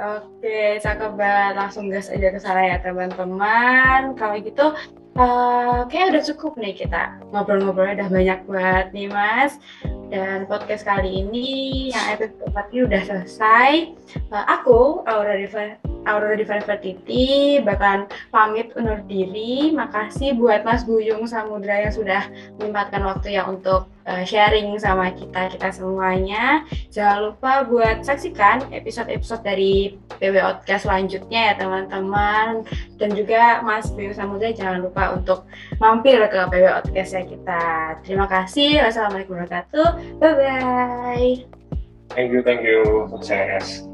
Oke, 0.00 0.80
cakep 0.80 1.12
banget. 1.12 1.52
Langsung 1.60 1.92
gas 1.92 2.08
aja 2.08 2.32
ke 2.32 2.40
sana 2.40 2.64
ya 2.64 2.76
teman-teman. 2.80 4.16
Kalau 4.16 4.36
gitu, 4.40 4.72
uh, 5.20 5.84
kayak 5.92 6.16
udah 6.16 6.22
cukup 6.32 6.56
nih 6.56 6.72
kita 6.72 7.20
ngobrol-ngobrolnya 7.28 8.00
udah 8.00 8.08
banyak 8.08 8.40
banget 8.48 8.86
nih 8.96 9.08
mas. 9.12 9.60
Dan 10.08 10.48
podcast 10.48 10.88
kali 10.88 11.22
ini 11.22 11.48
yang 11.92 12.16
episode 12.16 12.34
keempat 12.40 12.66
ini 12.72 12.80
udah 12.88 13.02
selesai. 13.04 13.72
Uh, 14.32 14.44
aku 14.48 15.04
Aurora 15.04 15.36
Diva 15.36 15.76
Aurora 16.08 16.32
Diversity 16.32 17.60
bakalan 17.60 18.08
pamit 18.32 18.72
undur 18.80 19.04
diri. 19.04 19.68
Makasih 19.76 20.32
buat 20.40 20.64
Mas 20.64 20.88
Buyung 20.88 21.28
Samudra 21.28 21.84
yang 21.84 21.92
sudah 21.92 22.24
menyempatkan 22.56 23.04
waktu 23.04 23.36
ya 23.36 23.44
untuk 23.44 23.84
uh, 24.10 24.24
sharing 24.26 24.74
sama 24.82 25.14
kita 25.14 25.54
kita 25.54 25.70
semuanya. 25.70 26.66
Jangan 26.90 27.30
lupa 27.30 27.62
buat 27.64 28.02
saksikan 28.02 28.66
episode-episode 28.74 29.46
dari 29.46 29.94
PW 30.18 30.34
Outcast 30.42 30.90
selanjutnya 30.90 31.54
ya 31.54 31.54
teman-teman. 31.54 32.66
Dan 32.98 33.14
juga 33.14 33.62
Mas 33.62 33.88
Buyung 33.94 34.12
Samudra 34.12 34.50
jangan 34.50 34.82
lupa 34.82 35.14
untuk 35.14 35.46
mampir 35.78 36.18
ke 36.26 36.40
PW 36.50 36.66
Outcast 36.82 37.14
ya 37.14 37.22
kita. 37.22 37.62
Terima 38.02 38.26
kasih. 38.26 38.82
Wassalamualaikum 38.82 39.38
warahmatullahi 39.38 39.70
wabarakatuh. 39.70 39.88
Bye 40.18 40.34
bye. 40.34 41.32
Thank 42.10 42.34
you, 42.34 42.42
thank 42.42 42.66
you, 42.66 43.06
sukses. 43.06 43.89